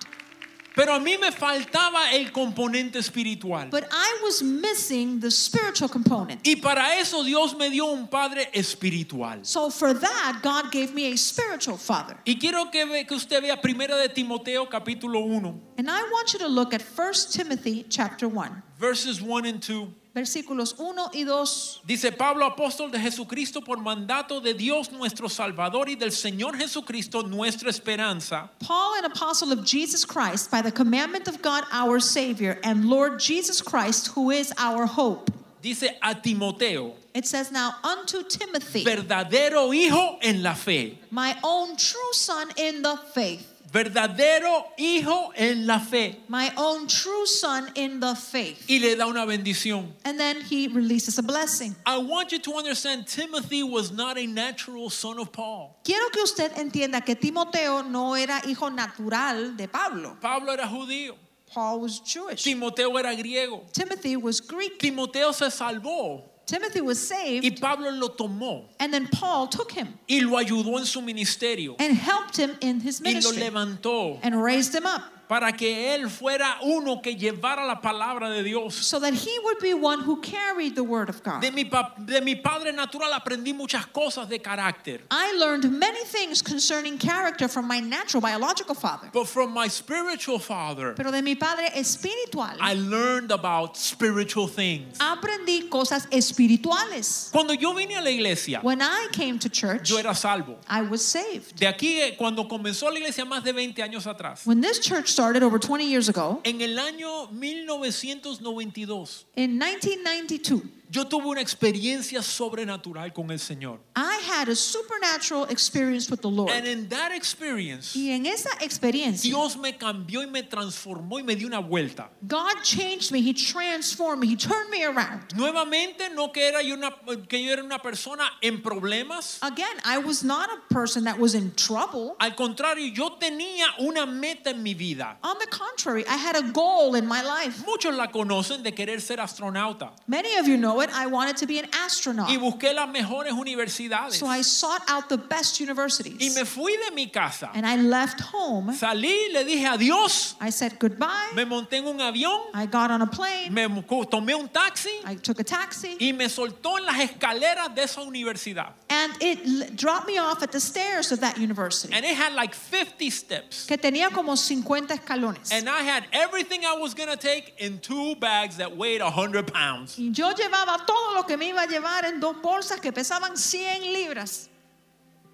[0.75, 3.67] Pero a mí me faltaba el componente espiritual.
[3.71, 6.41] But I was missing the spiritual component.
[6.45, 9.39] Y para eso Dios me dio un padre espiritual.
[9.41, 12.15] So for that, God gave me a spiritual father.
[12.27, 16.34] Y quiero que, ve- que usted vea primera de Timoteo capítulo 1, And I want
[16.34, 19.94] you to look at 1 Timothy chapter 1, verses 1 and 2.
[20.16, 21.82] versículos 1 y 2.
[21.86, 27.22] Dice Pablo, apóstol de Jesucristo, por mandato de Dios nuestro Salvador y del Señor Jesucristo,
[27.22, 28.50] nuestra esperanza.
[28.60, 33.20] Paul, an apostle of Jesus Christ, by the commandment of God our Savior and Lord
[33.20, 35.30] Jesus Christ, who is our hope.
[35.62, 40.98] Dice a Timoteo, It says, Now unto Timothy, verdadero hijo en la fe.
[41.12, 43.57] my own true son in the faith.
[43.71, 46.17] Verdadero hijo en la fe.
[46.30, 48.63] My own true son in the faith.
[48.69, 49.93] Y le da una bendición.
[50.06, 51.75] And then he releases a blessing.
[51.86, 55.75] I want you to understand Timothy was not a natural son of Paul.
[55.84, 60.17] Quiero que usted entienda que Timoteo no era hijo natural de Pablo.
[60.21, 61.15] Pablo era judío.
[61.53, 62.43] Paul was Jewish.
[62.43, 63.71] Timoteo era griego.
[63.71, 64.80] Timothy was Greek.
[64.80, 69.88] Timoteo se salvó Timothy was y saved, Pablo lo tomó and then Paul took him
[70.10, 74.20] y lo ayudó en su ministerio and helped him in his y lo ministry levantó.
[74.24, 78.76] and raised him up para que él fuera uno que llevara la palabra de Dios.
[78.76, 81.42] so that he would be one who carried the word of God.
[81.42, 81.63] De mi,
[82.06, 85.02] de mi padre natural aprendí muchas cosas de carácter.
[85.12, 90.40] I learned many things concerning character from my natural biological father, But from my spiritual
[90.40, 94.98] father, pero de mi padre espiritual I learned about spiritual things.
[95.00, 97.30] aprendí cosas espirituales.
[97.32, 100.58] Cuando yo vine a la iglesia, When I came to church, yo era salvo.
[100.68, 101.56] I was saved.
[101.58, 105.10] De aquí, eh, cuando comenzó la iglesia más de 20 años atrás, When this church
[105.17, 112.21] started over 20 years ago, en el año 1992, in 1992, yo tuve una experiencia
[112.21, 113.80] sobrenatural con el Señor.
[113.95, 116.52] I had a supernatural experience with the Lord.
[116.52, 121.23] And in that experience, Y en esa experiencia, Dios me cambió y me transformó y
[121.23, 122.10] me dio una vuelta.
[122.28, 123.21] God changed me.
[123.21, 124.28] He transformed me.
[124.28, 125.34] He turned me around.
[125.36, 126.91] Nuevamente, no que, era yo una,
[127.28, 129.39] que yo era una persona en problemas.
[129.41, 132.15] Again, I was not a person that was in trouble.
[132.19, 135.17] Al contrario, yo tenía una meta en mi vida.
[135.23, 137.65] On the contrary, I had a goal in my life.
[137.65, 139.91] Muchos la conocen de querer ser astronauta.
[140.08, 140.90] Many of you know it.
[140.94, 142.30] I wanted to be an astronaut.
[142.30, 144.13] Y busqué las mejores universidades.
[144.13, 146.36] So I sought out the best Y universities.
[146.36, 147.50] me fui de mi casa.
[147.54, 148.74] And I left home.
[148.74, 150.36] Salí, le dije adiós.
[150.42, 151.32] I said goodbye.
[151.36, 152.46] Me monté en un avión.
[152.54, 153.54] I got on a plane.
[153.54, 153.68] Me
[154.10, 155.00] tomé un taxi.
[155.06, 155.98] I took a taxi.
[156.00, 158.74] Y me soltó en las escaleras de esa universidad.
[158.90, 161.94] And it dropped me off at the stairs of that university.
[161.94, 163.66] And it had like 50 steps.
[163.66, 165.52] Que tenía como 50 escalones.
[165.52, 169.52] And I had everything I was going to take in two bags that weighed 100
[169.54, 169.98] pounds.
[169.98, 173.38] Y yo llevaba todo lo que me iba a llevar en dos bolsas que pesaban
[173.38, 174.49] 100 libras.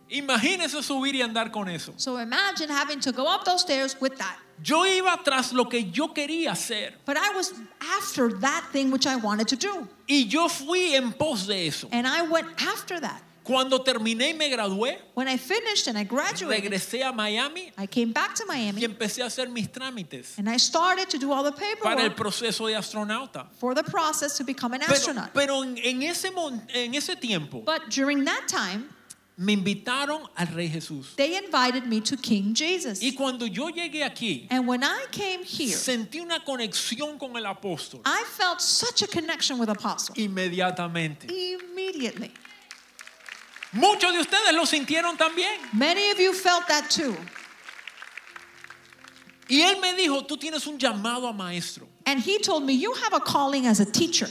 [0.10, 1.94] Imagínese subir y andar con eso.
[1.98, 4.38] So imagine having to go up those stairs with that.
[4.62, 6.94] Yo iba tras lo que yo quería hacer.
[7.06, 7.54] But I was
[7.98, 9.88] after that thing which I wanted to do.
[10.08, 11.88] Y yo fui en pos de eso.
[11.92, 13.24] And I went after that.
[13.44, 17.88] Cuando terminé y me gradué, When I finished and I graduated, regresé a Miami I
[17.88, 21.32] came back to y Miami empecé a hacer mis trámites and I started to do
[21.34, 21.76] all the para el
[22.12, 23.48] paperwork proceso de astronauta.
[23.60, 25.34] for the process to become an Pero, astronaut.
[25.34, 28.90] pero en, en ese, mon- en ese tiempo, But during that time,
[29.36, 31.16] me invitaron al Rey Jesús.
[31.18, 33.02] They invited me to King Jesus.
[33.02, 37.46] Y cuando yo llegué aquí, And when I came here, sentí una conexión con el
[37.48, 40.16] apóstol I felt such a connection with Apostle.
[40.18, 41.28] inmediatamente.
[41.28, 42.32] Immediately.
[43.74, 45.60] Muchos de ustedes lo sintieron también.
[45.74, 47.16] Many of you felt that too.
[49.50, 51.88] Y él me dijo, tú tienes un llamado a maestro.
[52.06, 54.28] And he told me, You have a calling as a teacher.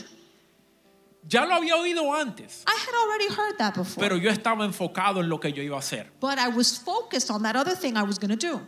[1.25, 4.05] Ya lo había oído antes, I had already heard that before.
[4.05, 6.07] pero yo estaba enfocado en lo que yo iba a hacer.
[6.19, 8.59] but I was focused on that other thing I was going to do.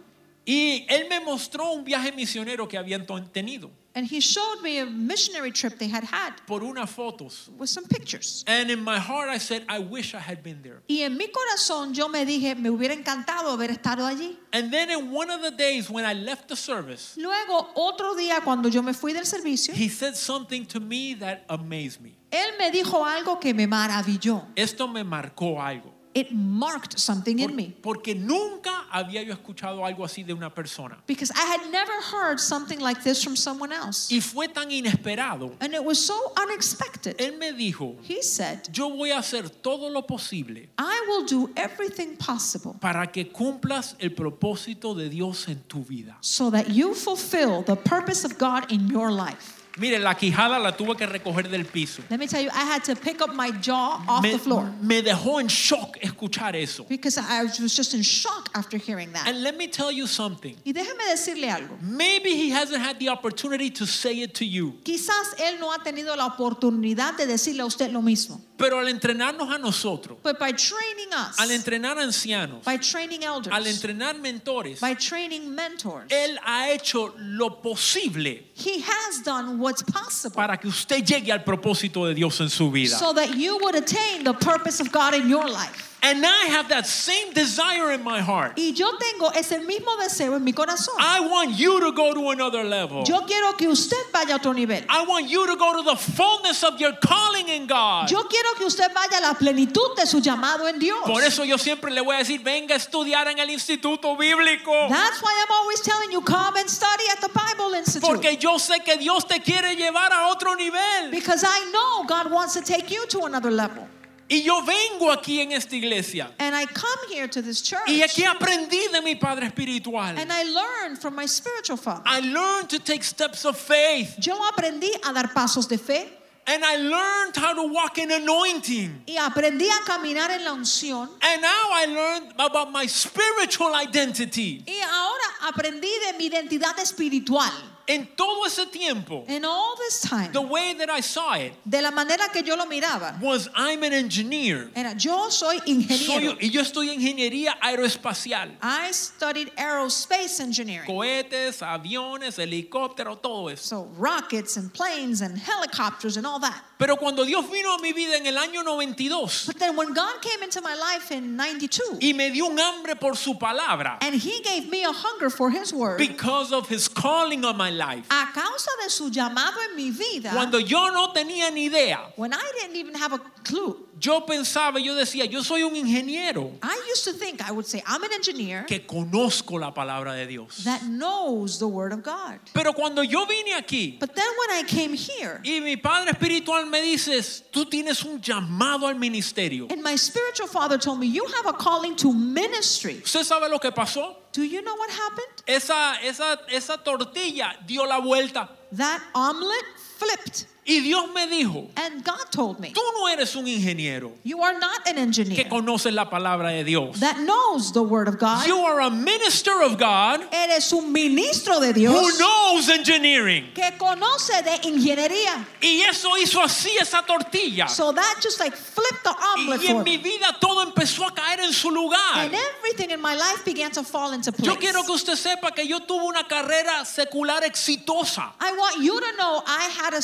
[0.45, 4.85] Y él me mostró un viaje misionero que habían tenido And he showed me a
[4.85, 7.49] missionary trip they had had por unas fotos.
[7.57, 8.43] with some pictures.
[8.45, 10.81] And in my heart I said, I wish I had been there.
[10.89, 14.35] Y en mi corazón yo me dije, me hubiera encantado haber estado allí.
[14.51, 18.43] And then in one of the days when I left the service, Luego, otro día
[18.43, 22.17] cuando yo me fui del servicio, he said something to me that amazed me.
[22.31, 24.45] él me dijo algo que me maravilló.
[24.57, 25.94] Esto me marcó algo.
[26.15, 27.73] It marked something Por- in me.
[27.81, 30.97] porque nunca había yo escuchado algo así de una persona.
[31.05, 34.09] Because I had never heard something like this from someone else.
[34.09, 35.51] Y fue tan inesperado.
[35.59, 37.17] And it was so unexpected.
[37.17, 41.51] Él me dijo, He said, yo voy a hacer todo lo posible I will do
[41.57, 46.15] everything possible para que cumplas el propósito de Dios en tu vida.
[46.21, 49.63] so that you fulfill the purpose of God in your life.
[49.77, 52.01] Mire, la quijada la tuve que recoger del piso.
[52.09, 54.71] Let me tell you, I had to pick up my jaw off Me, the floor
[54.81, 56.85] me dejó en shock escuchar eso.
[56.87, 59.27] because I was just in shock after hearing that.
[59.27, 60.55] And let me tell you something.
[60.65, 61.77] Y déjeme decirle algo.
[61.81, 64.75] Maybe he hasn't had the opportunity to say it to you.
[64.83, 68.39] Quizás él no ha tenido la oportunidad de decirle a usted lo mismo.
[68.57, 73.53] Pero al entrenarnos a nosotros, But by training us, al entrenar ancianos, by training elders,
[73.53, 79.83] al entrenar mentores, by training mentors, Él ha hecho lo posible he has done what's
[79.83, 82.97] possible para que usted llegue al propósito de Dios en su vida.
[82.97, 85.94] so that you would attain the purpose of God in your life.
[86.05, 88.53] And I have that same desire in my heart.
[88.57, 90.93] Y yo tengo ese mismo deseo en mi corazón.
[90.99, 93.03] I want you to go to another level.
[93.05, 94.85] Yo quiero que usted vaya a otro nivel.
[94.87, 98.11] I want you to go to the fullness of your calling in God.
[98.11, 100.99] Yo quiero que usted vaya a la plenitud de su llamado en Dios.
[101.07, 104.87] Por eso yo siempre le voy a decir, venga a estudiar en el Instituto Bíblico.
[104.87, 108.07] That's why I'm always telling you, come and study at the Bible Institute.
[108.07, 111.09] Porque yo sé que Dios te quiere llevar a otro nivel.
[111.09, 113.87] Because I know God wants to take you to another level.
[114.27, 116.31] Y yo vengo aquí en esta iglesia.
[116.39, 117.87] And I come here to this church.
[117.87, 120.17] Y aquí aprendí de mi Padre Espiritual.
[120.17, 122.03] And I learned from my spiritual father.
[122.05, 124.15] I learned to take steps of faith.
[124.19, 126.07] Yo aprendí a dar pasos de fe
[126.47, 129.03] And I learned how to walk in anointing.
[129.07, 131.09] y aprendí a caminar en la unción.
[131.21, 134.63] And now I learned about my spiritual identity.
[134.67, 137.51] Y ahora aprendí de mi identidad espiritual.
[137.87, 141.81] En todo ese tiempo, And all this time, the way that I saw it de
[141.81, 144.69] la manera que yo lo miraba, was I'm an engineer.
[144.75, 146.37] era yo soy Soy, ingeniero.
[146.41, 148.49] y yo estudio ingeniería aeroespacial.
[148.61, 150.87] I studied aerospace engineering.
[150.87, 153.63] Cohetes, aviones, helicópteros, todo eso.
[153.63, 156.63] So rockets and planes and helicopters and all that.
[156.77, 160.21] Pero cuando Dios vino a mi vida en el año 92 But then when God
[160.21, 164.13] came into my life in 92 y me dio un hambre por su palabra, and
[164.15, 168.07] he gave me a hunger for his word because of his calling on my life,
[168.09, 172.33] a causa de su llamado en mi vida cuando yo no tenía ni idea, when
[172.33, 176.75] I didn't even have a clue yo pensaba, yo decía, yo soy un ingeniero I
[176.91, 180.63] used to think I would say I'm an engineer que conozco la palabra de Dios.
[180.65, 184.63] that knows the word of God Pero cuando yo vine aquí but then when I
[184.67, 189.67] came here y mi padre espiritual me dice, tú tienes un llamado al ministerio.
[189.71, 193.59] and my spiritual father told me you have a calling to ministry ¿Usted sabe lo
[193.59, 194.15] que pasó?
[194.33, 199.63] do you know what happened Esa, esa, esa tortilla dio la vuelta that omelet
[199.97, 204.41] flipped y Dios me dijo, and God told me tú no eres un ingeniero you
[204.41, 206.99] are not an que engineer conoces la palabra de Dios.
[206.99, 211.59] that knows the word of God You are a minister of God eres un ministro
[211.59, 213.45] de who Dios knows engineering.
[213.53, 215.45] que conoce de ingeniería.
[215.61, 217.67] Y eso hizo así esa tortilla.
[217.67, 221.11] So that just like flipped the omelet Y for en mi vida todo empezó a
[221.13, 222.15] caer en su lugar.
[222.15, 224.47] And everything in my life began to fall into place.
[224.47, 228.33] Yo quiero que usted sepa que yo tuve una carrera secular exitosa.
[228.39, 230.01] I want you to know I had a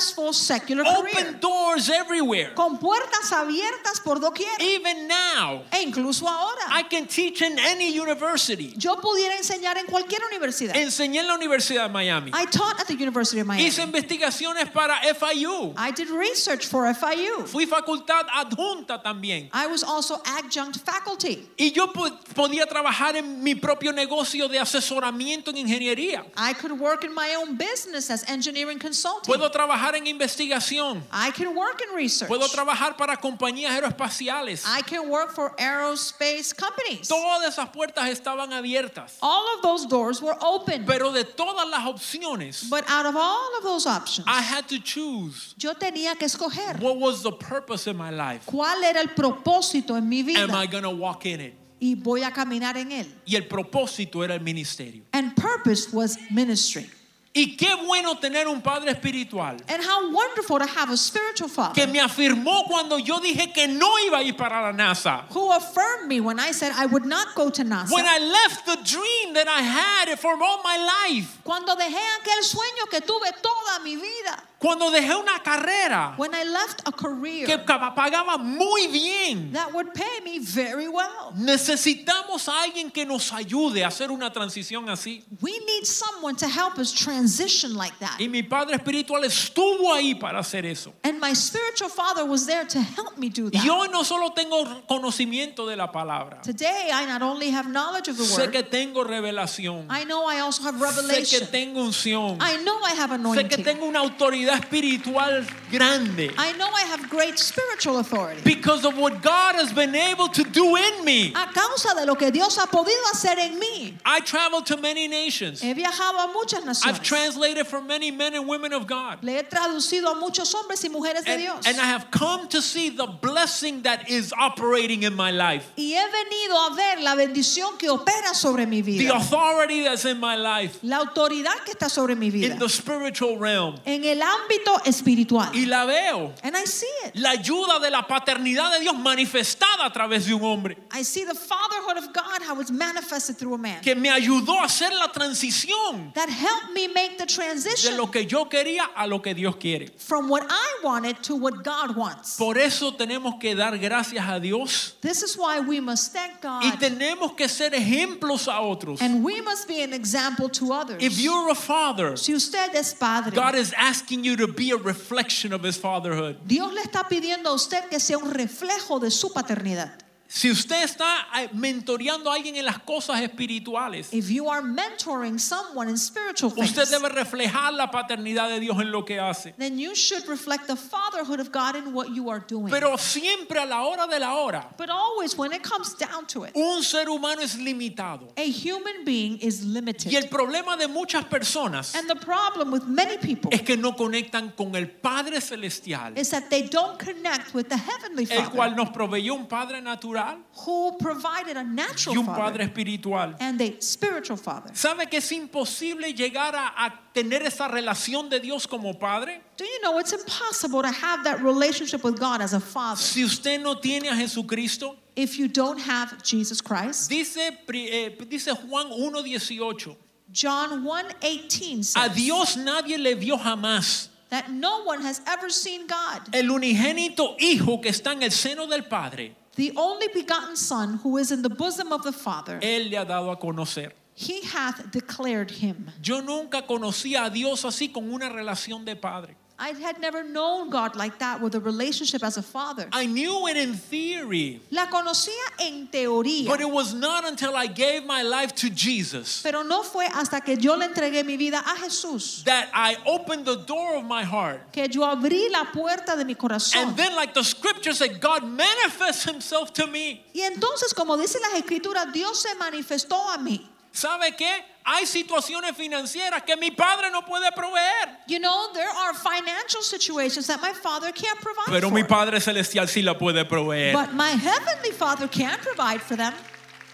[0.00, 1.32] successful secular Open career.
[1.40, 2.52] doors everywhere.
[2.54, 4.48] Con puertas abiertas por doquier.
[4.60, 6.62] Even now, E incluso ahora.
[6.70, 8.72] I can teach in any university.
[8.76, 10.74] Yo pudiera enseñar en cualquier universidad.
[10.76, 12.30] Enseñé en la Universidad de Miami.
[12.34, 13.66] I taught at the University of Miami.
[13.68, 15.74] Hice investigaciones para FIU.
[15.76, 17.46] I did research for FIU.
[17.46, 19.48] Fui facultad adjunta también.
[19.52, 21.48] I was also adjunct faculty.
[21.58, 26.24] Y yo po- podía trabajar en mi propio negocio de asesoramiento en ingeniería.
[26.36, 29.32] I could work in my own business business as engineering consulting.
[29.32, 31.02] Puedo trabajar en investigación.
[31.12, 32.28] I can work in research.
[32.28, 34.64] Puedo trabajar para compañías aeroespaciales.
[34.66, 37.08] I can work for aerospace companies.
[37.08, 39.16] Todas esas puertas estaban abiertas.
[39.22, 40.84] All of those doors were open.
[40.86, 44.78] Pero de todas las opciones, But out of all of those options, I had to
[44.78, 48.46] choose yo tenía que escoger what was the purpose in my life.
[48.46, 51.54] cuál era el propósito en mi Am I vida going to walk in it?
[51.80, 53.06] y voy a caminar en él.
[53.26, 55.02] Y el propósito era el ministerio.
[55.12, 56.88] And purpose was ministry.
[57.32, 61.86] Y qué bueno tener un padre espiritual And how wonderful to have a spiritual que
[61.86, 65.26] father me afirmó cuando yo dije que no iba a ir para la NASA.
[65.30, 67.92] who affirmed me when I said I would not go to NASA.
[67.92, 71.38] When I left the dream that I had for all my life.
[71.44, 74.42] Cuando dejé aquel sueño que tuve toda mi vida.
[74.60, 79.52] Cuando dejé una carrera When I left a career que pagaba muy bien.
[79.54, 81.32] that would pay me very well.
[81.34, 85.24] Necesitamos a alguien que nos ayude a hacer una transición así.
[85.40, 88.20] We need someone to help us transition like that.
[88.20, 90.92] Y mi padre espiritual estuvo ahí para hacer eso.
[91.04, 93.66] And my spiritual father was there to help me do Y that.
[93.66, 98.18] hoy no solo tengo conocimiento de la palabra, Today, I not only have knowledge of
[98.18, 101.46] the sé word, que tengo revelación, I know I also have sé que revelation.
[101.50, 103.64] tengo unción, I know I have sé que anointing.
[103.64, 106.32] tengo una autoridad espiritual grande.
[106.36, 108.40] I know I have great spiritual authority.
[108.44, 111.32] Because of what God has been able to do in me.
[111.34, 113.94] A causa de lo que Dios ha podido hacer en mí.
[114.04, 115.60] I traveled to many nations.
[115.60, 116.86] He viajado a muchas naciones.
[116.86, 119.18] I've translated for many men and women of God.
[119.22, 121.66] Le he traducido a muchos hombres y mujeres de And, Dios.
[121.66, 125.92] and I have come to see the blessing that is operating in my life, Y
[125.94, 129.04] he venido a ver la bendición que opera sobre mi vida.
[129.08, 132.52] the authority that's in my life, La autoridad que está sobre mi vida.
[132.52, 133.76] in the spiritual realm.
[133.86, 134.39] En el ámbito
[134.84, 135.50] espiritual.
[135.54, 136.32] Y la veo.
[136.42, 137.16] And I see it.
[137.16, 141.24] La ayuda de la paternidad de Dios manifestada a través de un hombre I see
[141.24, 143.80] the fatherhood of God, how it's manifested through a man.
[143.82, 148.10] que me ayudó a hacer la transición That helped me make the de transition lo
[148.10, 149.90] que yo quería a lo que Dios quiere.
[149.96, 152.36] from what I wanted to what God wants.
[152.36, 156.62] Por eso tenemos que dar gracias a Dios This is why we must thank God.
[156.64, 159.00] y tenemos que ser ejemplos a otros.
[159.00, 161.02] And we must be an example to others.
[161.02, 164.76] If you're a father, si usted es padre, God is asking you to be a
[164.76, 166.36] reflection of his fatherhood.
[166.46, 170.09] Dios le está pidiendo a usted que sea un reflejo de su paternidad.
[170.32, 175.40] Si usted está eh, mentoreando a alguien en las cosas espirituales, If you are mentoring
[175.40, 179.54] someone in spiritual things, usted debe reflejar la paternidad de Dios en lo que hace.
[179.58, 182.70] then you should reflect the fatherhood of God in what you are doing.
[182.70, 186.44] Pero siempre a la hora de la hora, but always, when it comes down to
[186.44, 188.28] it, un ser humano es limitado.
[188.36, 190.12] a human being is limited.
[190.12, 193.96] Y el problema de muchas personas and the problem with many people es que no
[193.96, 198.50] conectan con el Padre Celestial, is that they don't connect with the heavenly el Father
[198.56, 200.19] cual nos proveyó un Padre natural
[200.66, 203.34] who provided a y natural un father Padre espiritual.
[203.40, 204.70] and a spiritual father.
[204.74, 209.40] ¿Sabe que es imposible llegar a, a tener esa relación de Dios como Padre?
[209.56, 213.22] Do you know it's impossible to have that relationship with God as a father Si
[213.24, 217.08] usted no tiene a Jesucristo, if you don't have Jesus Christ?
[217.10, 219.96] dice, eh, dice Juan 1.18,
[220.32, 224.08] John 1:18 a says Dios nadie le vio jamás.
[224.28, 226.22] that no one has ever seen God.
[226.32, 231.18] El unigénito Hijo que está en el seno del Padre, The only begotten Son who
[231.18, 233.92] is in the bosom of the Father, Él le ha dado a conocer.
[234.14, 235.90] he hath declared him.
[236.00, 239.36] Yo nunca conocía a Dios así con una relación de padre.
[239.60, 242.88] I had never known God like that with a relationship as a father.
[242.92, 247.66] I knew it in theory, La conocía en teoría, but it was not until I
[247.66, 251.58] gave my life to Jesus pero no fue hasta que yo le entregué mi vida
[251.58, 254.72] a Jesús that I opened the door of my heart.
[254.72, 256.76] que yo abrí la puerta de mi corazón.
[256.76, 260.24] And then, like the scripture said, God manifests Himself to me.
[260.34, 263.68] Y entonces, como dicen las escrituras, Dios se manifestó a mí.
[263.92, 264.64] ¿Sabe qué?
[264.92, 268.18] Hay situaciones financieras que mi padre no puede proveer.
[268.26, 271.94] You know, there are financial situations that my father can't provide Pero for.
[271.94, 273.92] mi Padre Celestial sí la puede proveer.
[273.92, 276.34] But my heavenly father can provide for them.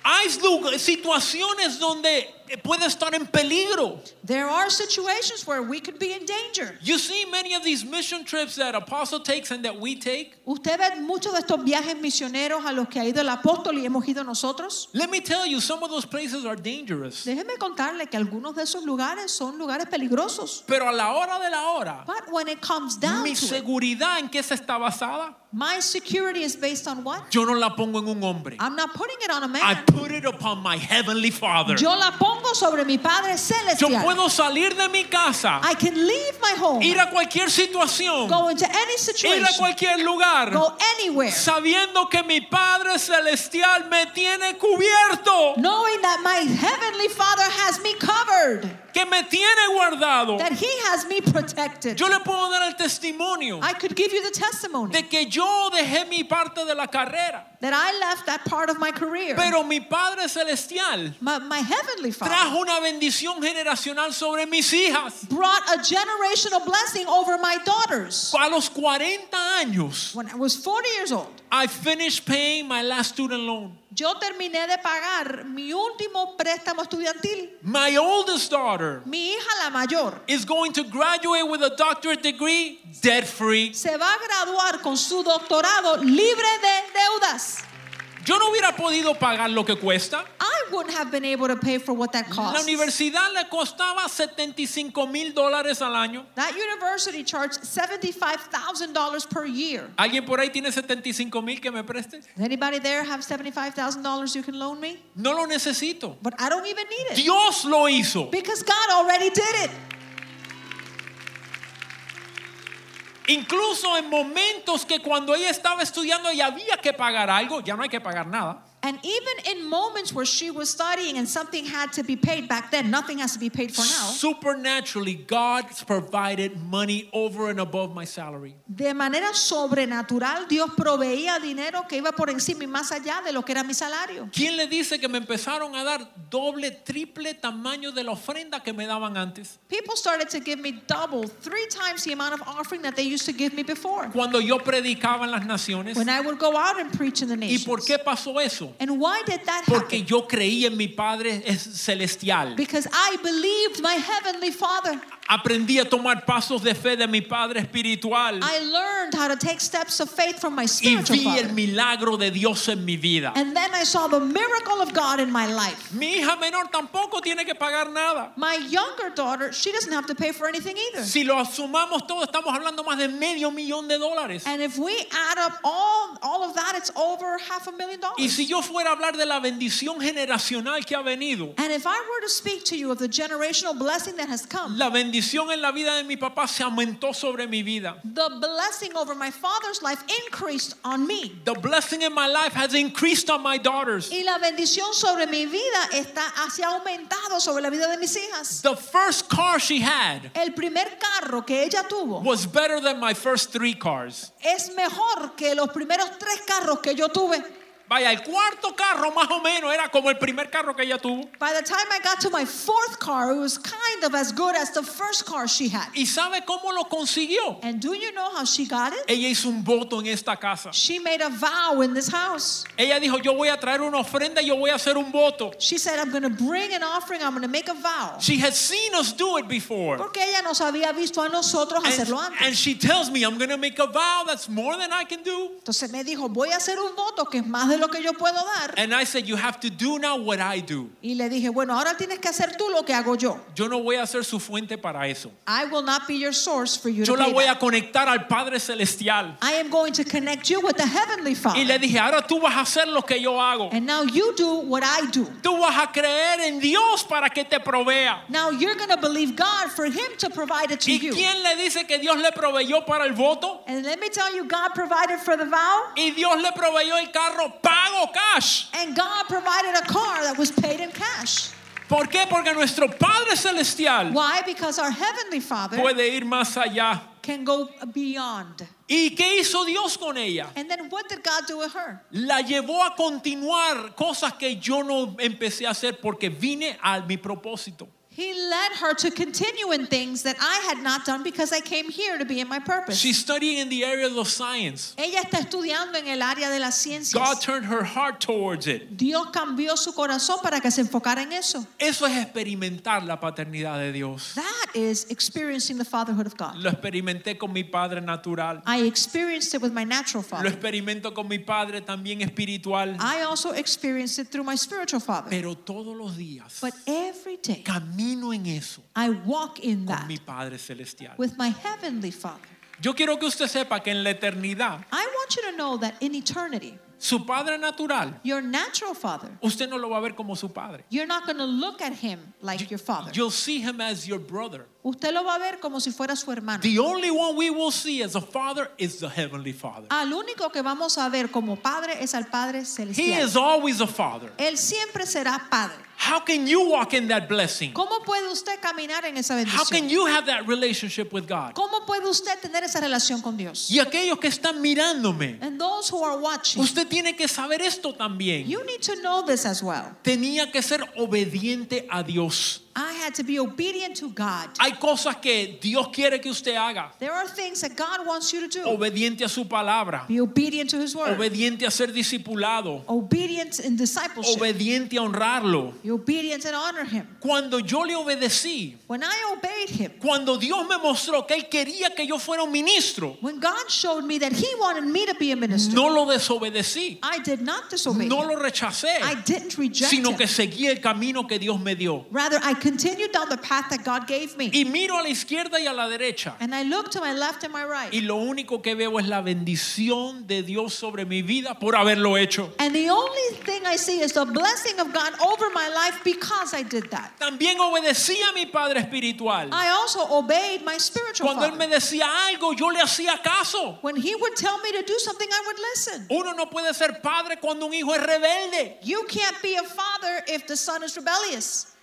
[0.04, 2.26] Hay situaciones donde
[2.62, 4.00] puede estar en peligro.
[4.24, 6.78] There are situations where we could be in danger.
[6.82, 10.34] You see many of these mission trips that Apostle takes and that we take.
[10.46, 13.84] Usted ve muchos de estos viajes misioneros a los que ha ido el apóstol y
[13.86, 14.88] hemos ido nosotros.
[14.92, 17.24] Let me tell you, some of those places are dangerous.
[17.24, 20.64] Déjeme contarle que algunos de esos lugares son lugares peligrosos.
[20.66, 23.50] Pero a la hora de la hora, But when it comes down mi to it,
[23.50, 27.22] seguridad en qué se está basada, my security is based on what?
[27.32, 28.56] yo no la pongo en un hombre.
[28.60, 29.84] I'm not putting it on a I man.
[29.86, 31.76] put it upon my heavenly Father.
[31.76, 33.36] Yo la pongo sobre mi Padre
[33.78, 38.28] Yo puedo salir de mi casa, I can leave my home, ir a cualquier situación,
[38.28, 44.06] go into any ir a cualquier lugar, go anywhere, sabiendo que mi Padre Celestial me
[44.14, 48.68] tiene cubierto, knowing that my heavenly Father has me covered.
[48.92, 50.38] que me tiene guardado.
[50.38, 51.96] that He has me protected.
[51.98, 55.70] Yo le puedo dar el testimonio I could give you the testimony de que yo
[55.70, 59.34] dejé mi parte de la carrera, that I left that part of my career.
[59.36, 65.24] pero mi Padre Celestial my, my heavenly Father trajo una bendición generacional sobre mis hijas.
[65.28, 68.32] brought a generational blessing over my daughters.
[68.38, 73.12] A los 40 años, When I was 40 years old, I finished paying my last
[73.14, 73.78] student loan.
[73.98, 77.48] yo terminé de pagar mi último préstamo estudiantil.
[77.62, 82.78] My oldest daughter Mi hija la mayor is going to graduate with a doctorate degree
[83.00, 83.72] debt free.
[83.72, 87.55] se va a graduar con su doctorado libre de deudas.
[88.26, 90.24] Yo no hubiera podido pagar lo que cuesta.
[90.40, 92.66] I wouldn't have been able to pay for what that La cost.
[92.68, 96.26] universidad le costaba 75 mil dólares al año.
[96.34, 99.90] That university charged $75,000 per year.
[99.96, 102.20] ¿Alguien por ahí tiene 75 mil que me preste?
[102.20, 104.98] Does anybody there have $75,000 you can loan me?
[105.14, 106.16] No lo necesito.
[106.20, 107.16] But I don't even need it.
[107.16, 108.30] Dios lo hizo.
[108.30, 109.70] Because God already did it.
[113.28, 117.82] Incluso en momentos que cuando ella estaba estudiando y había que pagar algo, ya no
[117.82, 118.65] hay que pagar nada.
[118.86, 122.70] And even in moments where she was studying and something had to be paid back
[122.70, 124.06] then, nothing has to be paid for now.
[124.14, 128.54] Supernaturally, God provided money over and above my salary.
[128.72, 133.42] De manera sobrenatural, Dios proveía dinero que iba por encima y más allá de lo
[133.42, 134.28] que era mi salario.
[134.32, 138.72] ¿Quién le dice que me empezaron a dar doble, triple tamaño de la ofrenda que
[138.72, 139.58] me daban antes?
[139.68, 143.26] People started to give me double, three times the amount of offering that they used
[143.26, 144.08] to give me before.
[144.12, 145.96] Cuando yo predicaba en las naciones.
[145.96, 147.86] When I would go out and preach in the ¿Y por nations.
[147.88, 148.75] qué pasó eso?
[148.78, 150.06] And why did that Porque happen?
[150.06, 152.54] yo creí en mi Padre celestial.
[152.56, 155.00] Because I believed my heavenly Father.
[155.28, 158.38] Aprendí a tomar pasos de fe de mi Padre espiritual.
[158.42, 162.16] I learned how to take steps of faith from my Y spiritual vi el milagro
[162.16, 163.32] de Dios en mi vida.
[163.34, 165.92] And then I saw the miracle of God in my life.
[165.92, 168.32] Mi hija menor tampoco tiene que pagar nada.
[168.36, 171.02] My younger daughter, she doesn't have to pay for anything either.
[171.04, 174.46] Si lo sumamos todo, estamos hablando más de medio millón de dólares.
[174.46, 178.08] And if we add up all, all of that, it's over half a million Y
[178.26, 178.32] dollars.
[178.32, 181.98] si yo fuera a hablar de la bendición generacional que ha venido, And if I
[181.98, 185.15] were to speak to you of the generational blessing that has come, la bendición
[185.52, 188.00] en la vida de mi papá se aumentó sobre mi vida.
[188.04, 191.32] the blessing over my father's life increased on me.
[191.44, 194.10] The blessing in my life has increased on my daughters.
[194.10, 198.16] Y la bendición sobre mi vida está se ha aumentado sobre la vida de mis
[198.16, 198.62] hijas.
[198.62, 203.14] The first car she had El primer carro que ella tuvo was better than my
[203.14, 204.32] first three cars.
[204.42, 207.42] es mejor que los primeros tres carros que yo tuve.
[207.88, 211.28] Vaya, el cuarto carro más o menos era como el primer carro que ella tuvo.
[211.38, 214.56] By the time I got to my fourth car, it was kind of as good
[214.56, 215.86] as the first car she had.
[215.94, 217.60] ¿Y sabe cómo lo consiguió?
[217.62, 219.04] And do you know how she got it?
[219.08, 220.70] Ella hizo un voto en esta casa.
[220.72, 222.64] She made a vow in this house.
[222.76, 225.52] Ella dijo, yo voy a traer una ofrenda y yo voy a hacer un voto.
[225.60, 228.18] She said, I'm going to bring an offering, I'm going to make a vow.
[228.20, 229.96] She had seen us do it before.
[229.96, 232.58] Porque ella nos había visto a nosotros And, hacerlo and antes.
[232.58, 235.50] she tells me, I'm going to make a vow that's more than I can do.
[235.58, 238.12] Entonces me dijo, voy a hacer un voto que es más de lo que yo
[238.12, 238.74] puedo dar.
[238.76, 240.90] And I said, you have to do now what I do.
[241.02, 243.38] Y le dije, bueno, ahora tienes que hacer tú lo que hago yo.
[243.54, 245.30] Yo no voy a ser su fuente para eso.
[245.46, 247.60] I will not be your source for you Yo to la voy a back.
[247.60, 249.36] conectar al Padre Celestial.
[249.42, 251.78] I am going to connect you with the Heavenly Y le Father.
[251.78, 253.70] dije, ahora tú vas a hacer lo que yo hago.
[253.72, 255.24] And now you do what I do.
[255.42, 258.20] Tú vas a creer en Dios para que te provea.
[258.28, 261.12] Now you're going to believe God for Him to provide it to ¿Y you.
[261.14, 263.60] quién le dice que Dios le proveyó para el voto?
[263.66, 267.10] And let me tell you, God provided for the vow, Y Dios le proveyó el
[267.10, 268.68] carro pago cash.
[268.74, 271.50] and God provided a car that was paid in cash.
[271.88, 272.26] ¿Por qué?
[272.28, 274.42] Porque nuestro Padre Celestial Why?
[274.44, 277.00] Because our Heavenly Father puede ir más allá.
[277.22, 278.66] can go beyond.
[278.88, 280.48] ¿Y qué hizo Dios con ella?
[280.54, 282.00] And then what did God do with her?
[282.12, 287.16] La llevó a continuar cosas que yo no empecé a hacer porque vine a mi
[287.16, 287.88] propósito.
[288.16, 291.90] He led her to continue in things that I had not done because I came
[291.90, 292.96] here to be in my purpose.
[292.96, 294.94] She's studying in the area of science.
[294.96, 297.12] Ella está estudiando en el área de las ciencias.
[297.12, 298.96] God turned her heart towards it.
[298.96, 301.66] Dios cambió su corazón para que se enfocara en eso.
[301.78, 304.32] Eso es experimentar la paternidad de Dios.
[304.34, 306.56] That is experiencing the fatherhood of God.
[306.56, 308.62] Lo experimenté con mi padre natural.
[308.64, 310.44] I experienced it with my natural father.
[310.44, 312.96] Lo experimento con mi padre también espiritual.
[312.98, 315.28] I also experienced it through my spiritual father.
[315.28, 320.06] Pero todos los días But every day camino en eso I walk in con that
[320.06, 321.14] mi Padre Celestial.
[321.18, 322.48] with my heavenly father.
[322.80, 325.94] Yo quiero que usted sepa que en la eternidad, I want you to know that
[326.00, 330.34] in eternity, su Padre natural, your natural father, usted no lo va a ver como
[330.34, 330.84] su Padre.
[330.90, 333.10] you're not going to look at him like your father.
[333.14, 334.66] You'll see him as your brother.
[334.84, 336.60] Usted lo va a ver como si fuera su hermano.
[336.62, 339.86] The only one we will see as a father is the Heavenly Father.
[339.90, 343.22] Al único que vamos a ver como padre es al Padre He celestial.
[343.26, 344.30] is always a father.
[344.38, 345.76] Él siempre será padre.
[345.98, 347.72] How can you walk in that blessing?
[347.72, 349.88] ¿Cómo puede usted caminar en esa How can bendición?
[349.88, 351.54] you have that relationship with God?
[351.54, 353.70] ¿Cómo puede usted tener esa relación con Dios?
[353.70, 357.94] Y aquellos que están mirándome, And those who are watching, usted tiene que saber esto
[357.94, 358.46] también.
[358.46, 359.96] you need to know this as well.
[360.02, 362.62] Tenía que ser obediente a Dios.
[362.76, 364.50] I had to be obedient to God.
[364.60, 366.90] Hay cosas que Dios quiere que usted haga.
[366.98, 368.64] There are things that God wants you to do.
[368.66, 370.06] Obediente a su palabra.
[370.06, 371.18] Be obedient to His word.
[371.18, 372.82] Obediente a ser discipulado.
[372.86, 374.36] Obedient in discipleship.
[374.38, 375.72] Obediente a honrarlo.
[375.82, 377.06] Be obedient and honor Him.
[377.20, 381.94] Cuando yo le obedecí, When I obeyed Him, cuando Dios me mostró que Él quería
[381.96, 385.32] que yo fuera un ministro, when God showed me that He wanted me to be
[385.32, 386.98] a minister, no lo desobedecí.
[387.02, 388.28] I did not disobey No Him.
[388.28, 390.18] lo rechacé, I didn't reject sino Him.
[390.18, 392.04] que seguí el camino que Dios me dio.
[392.10, 394.50] Rather, I continued down the path that God gave me.
[394.52, 396.34] Y miro a la izquierda y a la derecha.
[396.40, 397.92] And I look to my left and my right.
[397.92, 402.16] Y lo único que veo es la bendición de Dios sobre mi vida por haberlo
[402.18, 402.52] hecho.
[402.58, 406.54] And the only thing I see is the blessing of God over my life because
[406.54, 407.12] I did that.
[407.20, 409.48] También obedecí a mi Padre Espiritual.
[409.52, 411.76] I also obeyed my spiritual Cuando Él me father.
[411.76, 413.78] decía algo, yo le hacía caso.
[413.82, 416.06] When he would tell me to do something, I would listen.
[416.10, 418.78] Uno no puede ser padre cuando un hijo es rebelde.
[418.82, 421.75] You can't be a father if the son is rebellious.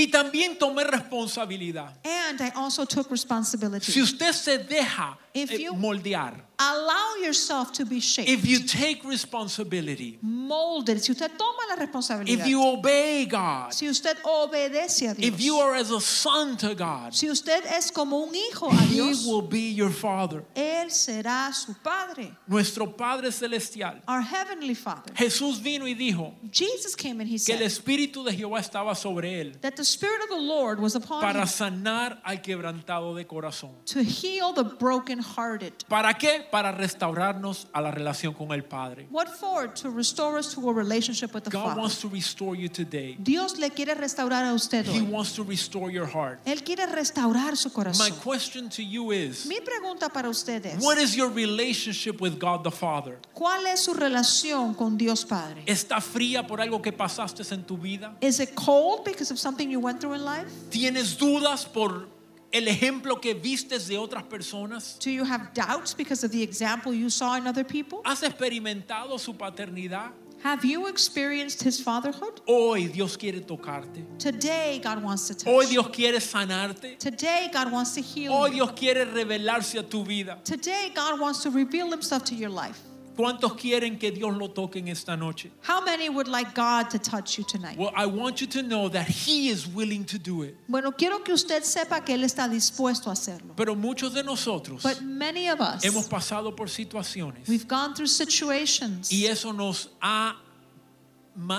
[0.00, 1.92] Y también tomé responsabilidad.
[2.04, 3.90] And I also took responsibility.
[3.90, 8.58] Si usted se deja If eh, you- moldear, Allow yourself to be shaped, if you
[8.60, 11.00] take responsibility, molded.
[11.00, 15.40] Si usted toma la responsabilidad, if you obey God, si usted obedece a Dios, if
[15.40, 19.24] you are as a son to God, si usted es como un hijo a Dios.
[19.24, 20.44] He will be your father.
[20.56, 24.02] Él será su Padre, Nuestro Padre Celestial.
[24.08, 25.12] our Heavenly Father.
[25.14, 28.96] Jesús vino y dijo Jesus came and he que el said Espíritu de Jehová estaba
[28.96, 33.14] sobre él that the Spirit of the Lord was upon para him sanar al quebrantado
[33.14, 33.70] de corazón.
[33.84, 35.72] to heal the brokenhearted.
[35.88, 36.47] ¿Para qué?
[36.50, 39.06] Para restaurarnos a la relación con el Padre.
[39.10, 39.68] What for?
[39.82, 41.80] To restore us to a relationship with the God Father.
[41.80, 43.16] wants to restore you today.
[43.18, 45.10] Dios le quiere restaurar a usted He hoy.
[45.10, 46.40] wants to restore your heart.
[46.46, 48.12] Él quiere restaurar su My corazón.
[48.22, 52.62] question to you is Mi pregunta para usted es, What is your relationship with God
[52.64, 53.18] the Father?
[53.34, 55.62] ¿cuál es su relación con Dios Padre?
[55.66, 58.16] ¿Está fría por algo que pasaste en tu vida?
[58.20, 60.48] Is it cold because of something you went through in life?
[60.70, 62.08] ¿Tienes dudas por
[62.52, 64.98] el ejemplo que vistes de otras personas?
[65.00, 68.00] Do you have doubts because of the example you saw in other people?
[68.04, 70.12] ¿Has experimentado su paternidad?
[70.44, 72.40] Have you experienced his fatherhood?
[72.46, 74.04] Hoy Dios quiere tocarte.
[74.18, 75.66] Today, God wants to touch Hoy.
[75.66, 76.96] Dios quiere sanarte.
[76.98, 78.50] Today, God wants to heal Hoy.
[78.50, 80.38] Dios quiere revelarse a tu vida.
[80.44, 82.80] Today, God wants to reveal himself to your life.
[83.18, 85.50] ¿Cuántos quieren que Dios lo toque en esta noche?
[85.68, 87.76] How many would like God to touch you tonight?
[87.76, 90.54] Well, I want you to know that He is willing to do it.
[90.68, 93.56] Bueno, quiero que usted sepa que Él está dispuesto a hacerlo.
[93.56, 98.06] Pero muchos de nosotros But many of us, hemos pasado por situaciones we've gone through
[98.06, 100.36] situations, y eso nos ha,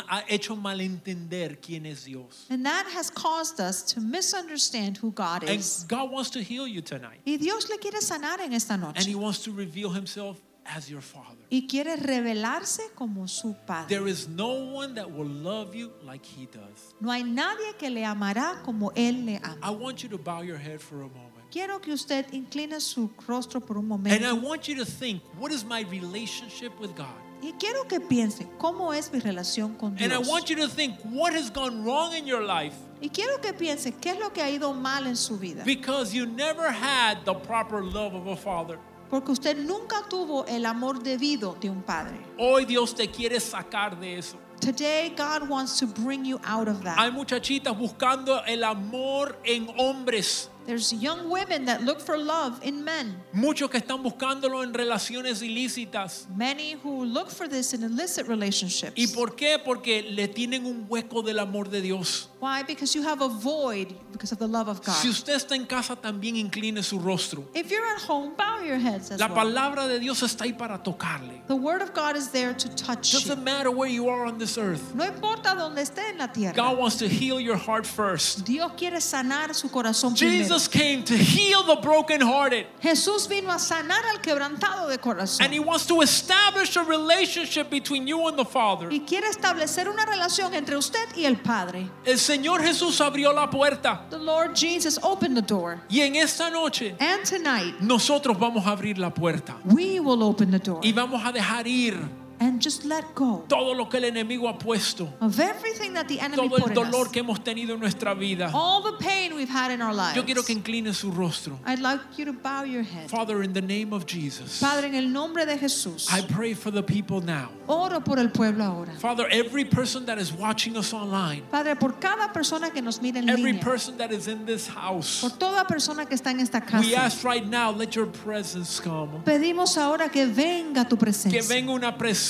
[0.08, 2.46] ha hecho malentender quién es Dios.
[2.50, 5.84] and that has caused us to misunderstand who God And is.
[5.90, 7.20] God wants to heal you tonight.
[7.26, 9.06] Y Dios le quiere sanar en esta And noche.
[9.06, 10.38] He wants to reveal Himself
[10.76, 11.38] as your Father.
[11.50, 13.88] Y quiere revelarse como su Padre.
[13.96, 16.94] There is no one that will love you like He does.
[17.00, 19.58] No hay nadie que le amará como Él le ama.
[19.64, 21.26] I want you to bow your head for a moment.
[21.52, 24.48] Quiero que usted incline su rostro por un And I momento.
[24.48, 27.08] want you to think, what is my relationship with God?
[27.42, 30.28] Y quiero que piense, ¿cómo es mi relación con And I Dios?
[30.30, 33.94] want you to think, what has gone wrong in your life Y quiero que piense,
[34.00, 35.64] ¿qué es lo que ha ido mal en su vida?
[35.66, 38.78] because you never had the proper love of a father?
[39.10, 42.20] Porque usted nunca tuvo el amor debido de un padre.
[42.38, 44.38] Hoy Dios te quiere sacar de eso.
[44.60, 47.14] Today, God wants to bring you out of Hay that.
[47.14, 50.50] muchachitas buscando el amor en hombres.
[50.66, 53.16] There's young women that look for love in men.
[53.34, 56.28] Muchos que están buscándolo en relaciones ilícitas.
[56.36, 58.94] Many who look for this in illicit relationships.
[58.96, 59.58] ¿Y por qué?
[59.64, 62.29] Porque le tienen un hueco del amor de Dios.
[62.40, 62.64] Why?
[62.64, 64.94] Because you have a void because of the love of God.
[64.96, 67.44] Si usted está en casa, también incline su rostro.
[67.54, 69.36] If you're at home, bow your heads as La well.
[69.46, 71.42] palabra de Dios está ahí para tocarle.
[71.48, 73.20] The word of God is there to touch you.
[73.20, 74.96] Doesn't matter where you are on this earth.
[74.96, 76.54] No importa donde esté en la tierra.
[76.56, 78.46] God wants to heal your heart first.
[78.46, 80.38] Dios quiere sanar su corazón primero.
[80.38, 82.68] Jesus came to heal the brokenhearted.
[82.82, 85.42] Jesús vino a sanar al quebrantado de corazón.
[85.44, 88.88] And he wants to establish a relationship between you and the Father.
[88.92, 91.90] y quiere establecer una relación entre usted y el Padre.
[92.06, 94.06] El Señor Jesús abrió la puerta.
[94.12, 95.80] The Lord Jesus opened the door.
[95.90, 99.58] Y en esta noche And tonight, nosotros vamos a abrir la puerta.
[99.66, 100.80] we will open the door.
[100.84, 101.98] Y vamos a dejar ir
[102.40, 106.20] and just let go todo lo que el enemigo ha puesto, of everything that the
[106.20, 108.50] enemy todo el dolor us, que hemos tenido en nuestra vida.
[108.54, 110.16] all the pain we've had in our lives.
[110.16, 111.60] Yo quiero que incline su rostro.
[111.66, 113.10] I'd like you to bow your head.
[113.10, 116.72] Father, in the name of Jesus, Padre, en el nombre de Jesús, I pray for
[116.72, 117.50] the people now.
[117.68, 118.94] oro por el pueblo ahora.
[119.00, 123.20] Father, every person that is watching us online, Padre, por cada persona que nos mira
[123.20, 126.40] en every línea, person that is in this house, por toda persona que está en
[126.40, 129.22] esta we casa, ask right now, let your presence come.
[129.26, 131.42] pedimos ahora que venga tu Que presencia.
[131.48, 132.29] venga una presencia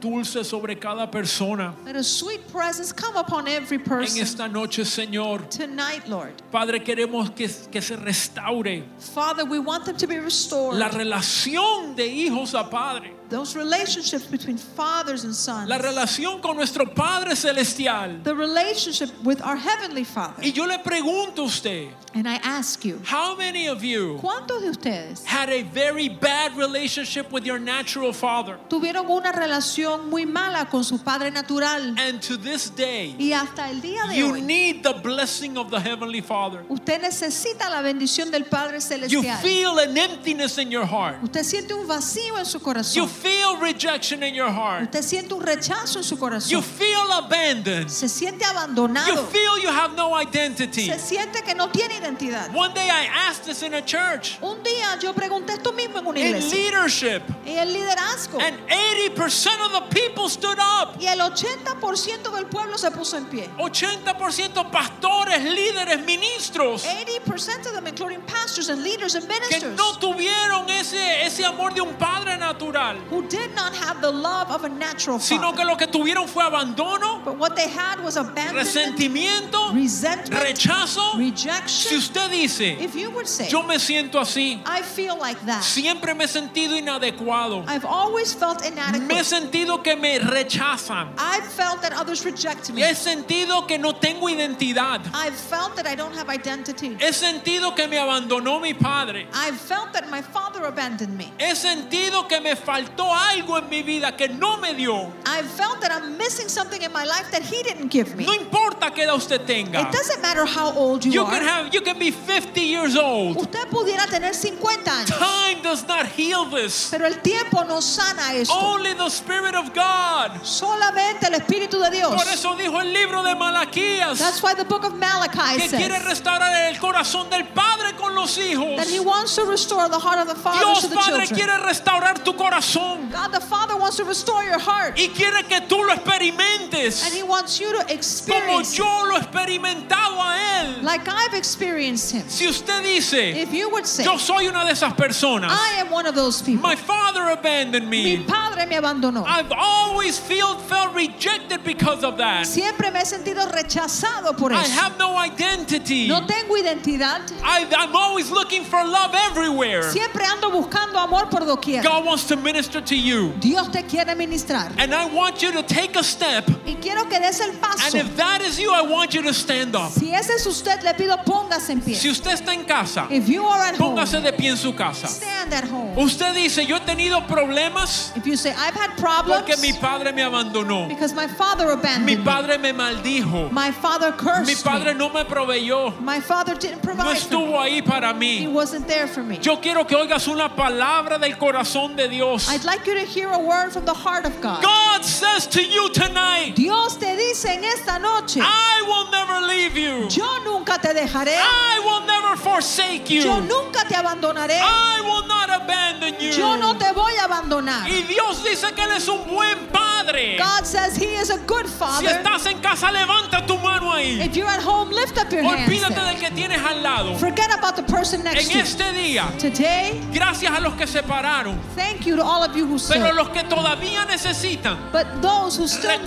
[0.00, 4.84] dulce sobre cada persona Let a sweet presence come upon every en person esta noche,
[4.84, 5.48] Señor.
[5.50, 6.32] tonight, Lord.
[6.50, 10.78] Padre, queremos que, que se restaure Father, we want them to be restored.
[10.78, 15.68] la relación de hijos a padre, Those relationships between fathers and sons.
[15.68, 18.22] la relación con nuestro Padre Celestial.
[18.22, 20.42] the relationship with our Heavenly Father.
[20.42, 24.62] Y yo le pregunto a usted, And I ask you, how many of you ¿cuántos
[24.62, 28.58] de ustedes had a very bad relationship with your natural father?
[28.70, 31.94] tuvieron una relación muy mala con su padre natural?
[31.98, 35.70] And to this day, Y hasta el día de you hoy, need the blessing of
[35.70, 36.64] the Heavenly Father.
[36.68, 38.80] usted necesita la bendición del Padre You
[39.22, 39.36] Celestial.
[39.42, 41.22] feel an emptiness in your heart.
[41.22, 43.08] Usted siente un vacío en su You corazón.
[43.22, 44.82] Feel rejection in your heart.
[44.84, 46.62] Usted siente un rechazo en su You corazón.
[46.62, 47.88] feel abandoned.
[47.90, 49.26] Se siente You abandonado.
[49.30, 50.86] feel you have no identity.
[50.86, 52.52] Se siente que no tiene identidad.
[52.54, 56.06] One day I asked this in a church Un día yo pregunté esto mismo en
[56.06, 56.56] una in iglesia.
[56.58, 58.38] leadership, Y el liderazgo.
[58.40, 60.96] and 80% of the people stood up.
[61.00, 63.48] Y el 80% del pueblo se puso en pie.
[63.58, 69.98] 80% pastores, líderes, ministros 80% of them, including pastors and leaders and que ministers, no
[69.98, 74.64] tuvieron ese, ese amor de un padre natural, who did not have the love of
[74.64, 75.56] a natural sino father.
[75.58, 81.12] que lo que tuvieron fue abandono, But what they had was abandonment, resentimiento, resentment, rechazo.
[81.12, 81.96] Si rejection.
[81.98, 85.62] usted dice, If you would say, yo me siento así, I feel like that.
[85.62, 89.24] siempre me he sentido inadecuado, I've always felt me he inadequate.
[89.24, 92.82] sentido que me rechazan, I've felt that others reject me.
[92.82, 96.96] he sentido que no tengo identidad, I've felt that I don't have identity.
[96.98, 101.32] he sentido que me abandonó mi padre, I've felt that my father abandoned me.
[101.38, 105.12] he sentido que me faltó algo en mi vida que no me dio.
[105.26, 108.24] I've felt that I'm missing something in my life that he didn't give me.
[108.24, 109.80] No importa qué edad usted tenga.
[109.80, 111.30] It doesn't matter how old you You are.
[111.30, 113.36] can have you can be 50 years old.
[113.36, 116.88] Usted pudiera tener 50 años, Time does not heal this.
[116.90, 118.54] pero el tiempo no sana esto.
[118.54, 120.40] Only the Spirit of God.
[120.42, 122.14] Solamente el Espíritu de Dios.
[122.14, 125.96] Por eso dijo el libro de Malaquías That's why the book of Malachi que quiere
[125.96, 128.76] says restaurar el corazón del padre con los hijos.
[128.76, 131.36] that he wants to restore the heart of the fathers Dios to the Padre children.
[131.46, 134.96] quiere restaurar tu corazón God the Father wants to restore your heart.
[134.96, 139.20] y quiere que tú lo And he wants you to experience it yo lo he
[139.20, 140.82] experimentado a él.
[140.82, 142.28] like I've experienced him.
[142.28, 145.90] Si usted dice, If you would say, yo soy una de esas personas, I am
[145.90, 146.62] one of those people.
[146.62, 148.24] my father abandoned Mi me.
[148.56, 149.24] Padre me abandonó.
[149.26, 152.46] I've always feel, felt rejected because of that.
[152.46, 154.80] Siempre me he sentido rechazado por I eso.
[154.80, 156.08] have no identity.
[156.08, 157.30] No tengo identidad.
[157.42, 159.82] I, I'm always looking for love everywhere.
[159.82, 161.82] Siempre ando buscando amor por doquier.
[161.82, 163.32] God wants to minister to you.
[163.40, 164.72] Dios te quiere ministrar.
[164.78, 166.48] And I want you to take a step.
[166.66, 167.96] Y quiero que des el And paso.
[167.96, 169.90] if that is you, I want you to stand up.
[169.92, 171.94] Si ese es usted, le pido póngase en pie.
[171.94, 174.72] Si usted está en casa, If you are at home, póngase de pie en su
[174.74, 175.06] casa.
[175.06, 175.96] stand at home.
[175.96, 180.12] Usted dice, yo he tenido problemas If you say, I've had problems porque mi padre
[180.12, 180.88] me abandonó.
[180.88, 182.16] because my father Mi abandoned me.
[182.24, 183.50] padre me maldijo.
[183.52, 185.98] My father cursed Mi padre no me proveyó.
[186.00, 187.36] My father didn't No provide for me.
[187.46, 188.52] estuvo ahí para He mí.
[188.52, 189.38] wasn't there for me.
[189.40, 192.48] Yo quiero que oigas una palabra del corazón de Dios.
[192.48, 194.62] I'd like you to hear a word from the heart of God.
[194.62, 199.76] God says to you tonight, Dios te dice en esta noche, I will never leave
[199.76, 200.08] you.
[200.08, 203.22] yo nunca te dejaré, I will never forsake you.
[203.22, 206.30] yo nunca te abandonaré, I will not abandon you.
[206.32, 207.86] yo no te voy a abandonar.
[207.86, 210.38] Y Dios dice que Él es un buen padre.
[210.38, 212.08] God says He is a good Si Father.
[212.08, 214.22] estás en casa, levanta tu mano ahí.
[214.22, 215.44] If you're at home, lift up your.
[215.44, 217.18] Olvídate del que tienes al lado.
[217.18, 218.60] Forget about the person next En to you.
[218.64, 222.64] este día, Today, gracias a los que se pararon, thank you to all of you
[222.66, 225.98] who pero los que todavía necesitan But those who still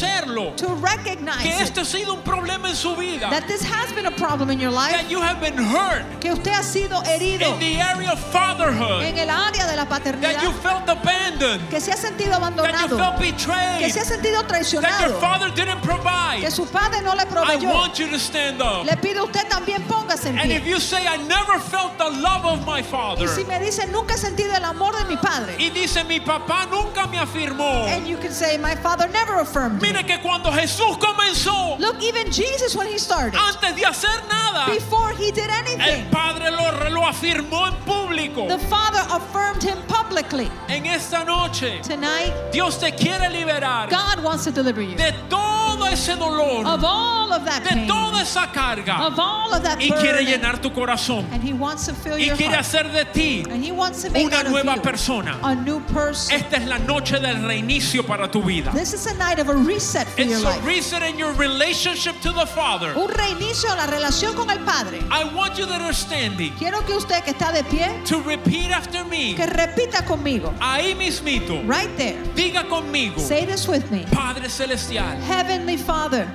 [0.00, 3.92] reconocerlo, to recognize que este ha sido un problema en su vida, that this has
[3.92, 7.02] been a problem in your life, that you have been hurt que usted ha sido
[7.04, 11.60] herido in the area of fatherhood, en el área de la that you felt abandoned,
[11.70, 14.42] que se ha sentido that you felt que betrayed, se ha sentido
[14.80, 16.40] that your father didn't provide.
[16.40, 18.86] que su padre no le I want you to stand up.
[18.86, 22.10] Le pido a usted también póngase en And if you say, I never felt the
[22.10, 25.16] love of my father, Y si me dice, nunca he sentido el amor de mi
[25.16, 25.56] padre.
[25.58, 27.86] y dice, mi papá nunca me afirmó.
[27.88, 29.83] And you can say, my father never affirmed me.
[29.84, 34.66] Mire que cuando Jesús comenzó, Look, even Jesus when he started, antes de hacer nada,
[34.72, 38.48] before he did el anything, Padre lo, lo afirmó en público.
[38.48, 40.50] the father affirmed him publicly.
[40.68, 45.73] En esta noche, Tonight, Dios te quiere liberar God wants to deliver you de todo
[45.90, 49.06] ese dolor, of all of that de toda esa carga.
[49.06, 51.24] of all of that Y quiere llenar tu corazón.
[51.32, 52.64] And He wants to fill Y your quiere heart.
[52.66, 55.38] hacer de ti And He wants to make una out of nueva you persona.
[55.42, 56.34] a new person.
[56.36, 58.70] Esta es la noche del reinicio para tu vida.
[58.72, 60.64] This is a night of a reset for your It's a life.
[60.66, 62.92] reset in your relationship to the Father.
[62.96, 65.00] Un reinicio a la relación con el Padre.
[65.10, 69.04] I want you are standing Quiero que usted que está de pie, to repeat after
[69.04, 69.34] me.
[69.34, 70.52] que repita conmigo.
[70.60, 71.60] Ahí mismito.
[71.66, 72.16] Right there.
[72.34, 73.18] Diga conmigo.
[73.20, 74.04] Say this with me.
[74.12, 75.16] Padre Celestial,
[75.64, 76.28] Heavenly Father,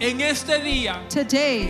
[0.00, 1.68] en este día today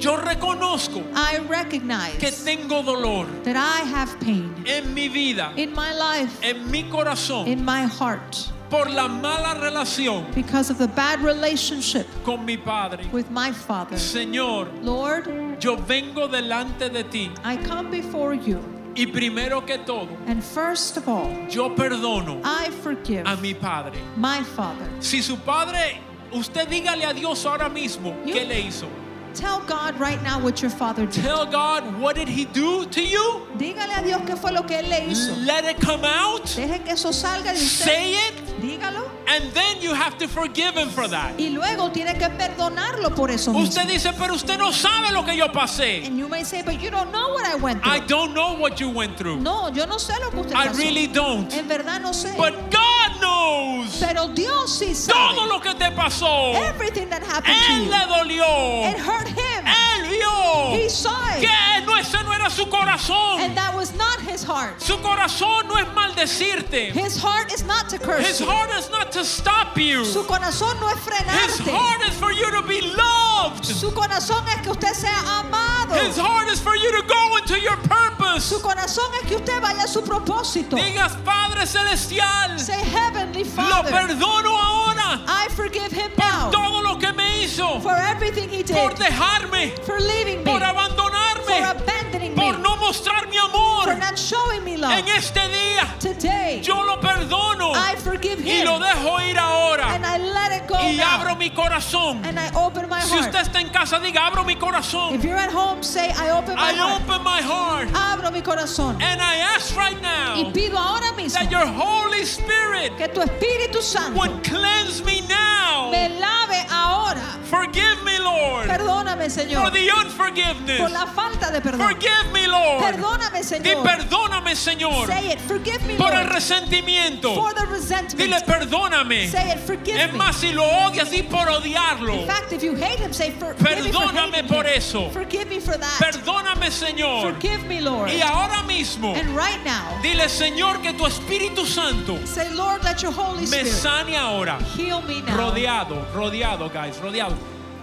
[0.00, 5.72] yo reconozco I que recognize tengo dolor that I have pain en mi vida, in
[5.72, 10.88] my life, en mi corazón, in my heart, por la mala relación because of the
[10.88, 13.06] bad relationship con mi Padre.
[13.12, 13.94] with my Father.
[13.96, 15.28] Señor, Lord,
[15.60, 18.58] yo vengo delante de ti I come before you,
[18.96, 24.00] y primero que todo, and first of all, yo perdono I forgive a mi Padre.
[24.16, 24.88] my Father.
[24.98, 26.00] Si su Padre,
[26.34, 28.86] usted dígale a Dios ahora mismo You- qué le hizo.
[29.34, 31.22] Tell God right now what your Father did.
[31.24, 33.46] Tell God, what did he do to you?
[33.56, 35.34] Dígale a Dios qué fue lo que Él le hizo.
[35.46, 36.44] Let it come out.
[36.54, 37.84] Deje que eso salga de usted.
[37.86, 38.51] Say it.
[38.62, 39.10] Dígalo.
[39.26, 41.38] And then you have to forgive him for that.
[41.38, 43.62] Y luego tiene que perdonarlo por eso mismo.
[43.66, 46.06] Usted dice, pero usted no sabe lo que yo pasé.
[46.06, 47.92] And you may say, but you don't know what I went through.
[47.92, 49.40] I don't know what you went through.
[49.40, 50.78] No, yo no sé lo que usted I pasó.
[50.78, 51.52] really don't.
[51.52, 52.36] En verdad no sé.
[52.36, 55.48] But God knows Pero Dios sí todo sabe.
[55.48, 56.54] lo que te pasó.
[56.54, 57.90] Everything that happened to Él you.
[57.90, 58.90] le dolió.
[58.92, 59.64] It hurt him.
[59.64, 61.40] Él vio He saw it.
[61.40, 63.40] que no, no era su corazón.
[63.40, 64.80] And that was not his heart.
[64.80, 66.92] Su corazón no es maldecirte.
[66.92, 68.46] His heart is not to curse His you.
[68.46, 70.04] heart is not to stop you.
[70.04, 71.70] Su corazón no es His frenarte.
[71.70, 73.64] heart is for you to be loved.
[73.64, 75.94] Su corazón es que usted sea amado.
[75.94, 78.44] His heart is for you to go into your purpose.
[78.44, 80.76] Su corazón es que usted vaya a su propósito.
[80.76, 84.91] Digas, Padre Celestial, Say, Heavenly lo Father, perdono ahora
[85.26, 88.94] I forgive him por now todo lo que me hizo, for everything he did, por
[88.94, 93.48] dejarme, for leaving me, por for abandonarme, abandoning me, por no mostrar mi for
[93.90, 93.98] amor.
[93.98, 94.92] not showing me love.
[94.98, 99.94] En este día Today, yo lo perdono I forgive y him lo dejo ir ahora
[99.94, 101.20] and I let it go y now.
[101.20, 102.24] abro mi corazón.
[102.24, 103.26] and I open my Si heart.
[103.26, 105.14] usted está en casa, diga, abro mi corazón.
[105.14, 107.02] If you're at home, say, I open my I heart.
[107.02, 109.00] open my heart Abro mi corazón.
[109.00, 113.20] and I ask right Y now pido ahora mismo that your Holy Spirit que tu
[113.20, 115.90] Espíritu Santo would cleanse me now.
[115.90, 117.20] me lave ahora.
[117.48, 120.90] Forgive me, Lord, Perdóname, for Señor, the por unforgiveness.
[120.90, 121.80] la falta de perdón.
[121.86, 122.71] Forgive me, Lord.
[122.80, 123.82] Perdóname, Di Señor.
[123.84, 125.38] perdóname, Señor, Say it.
[125.40, 127.34] Forgive me, por el resentimiento.
[127.34, 128.16] for the resentment.
[128.16, 129.28] Dile perdóname.
[129.30, 129.58] Say it.
[129.60, 130.18] Forgive Es me.
[130.18, 132.14] más, si lo odias, di por odiarlo.
[132.14, 135.10] In fact, if you hate him, say, for, forgive me for Perdóname por eso.
[135.10, 135.98] Forgive me for that.
[136.00, 137.32] Perdóname, Señor.
[137.32, 138.10] Forgive me, Lord.
[138.10, 143.02] Y ahora mismo, And right now, dile, Señor, que tu Espíritu Santo say, Lord, let
[143.02, 144.58] your Holy me Spirit sane ahora.
[144.76, 145.36] heal me now.
[145.36, 147.36] Rodeado, rodeado, guys, rodeado.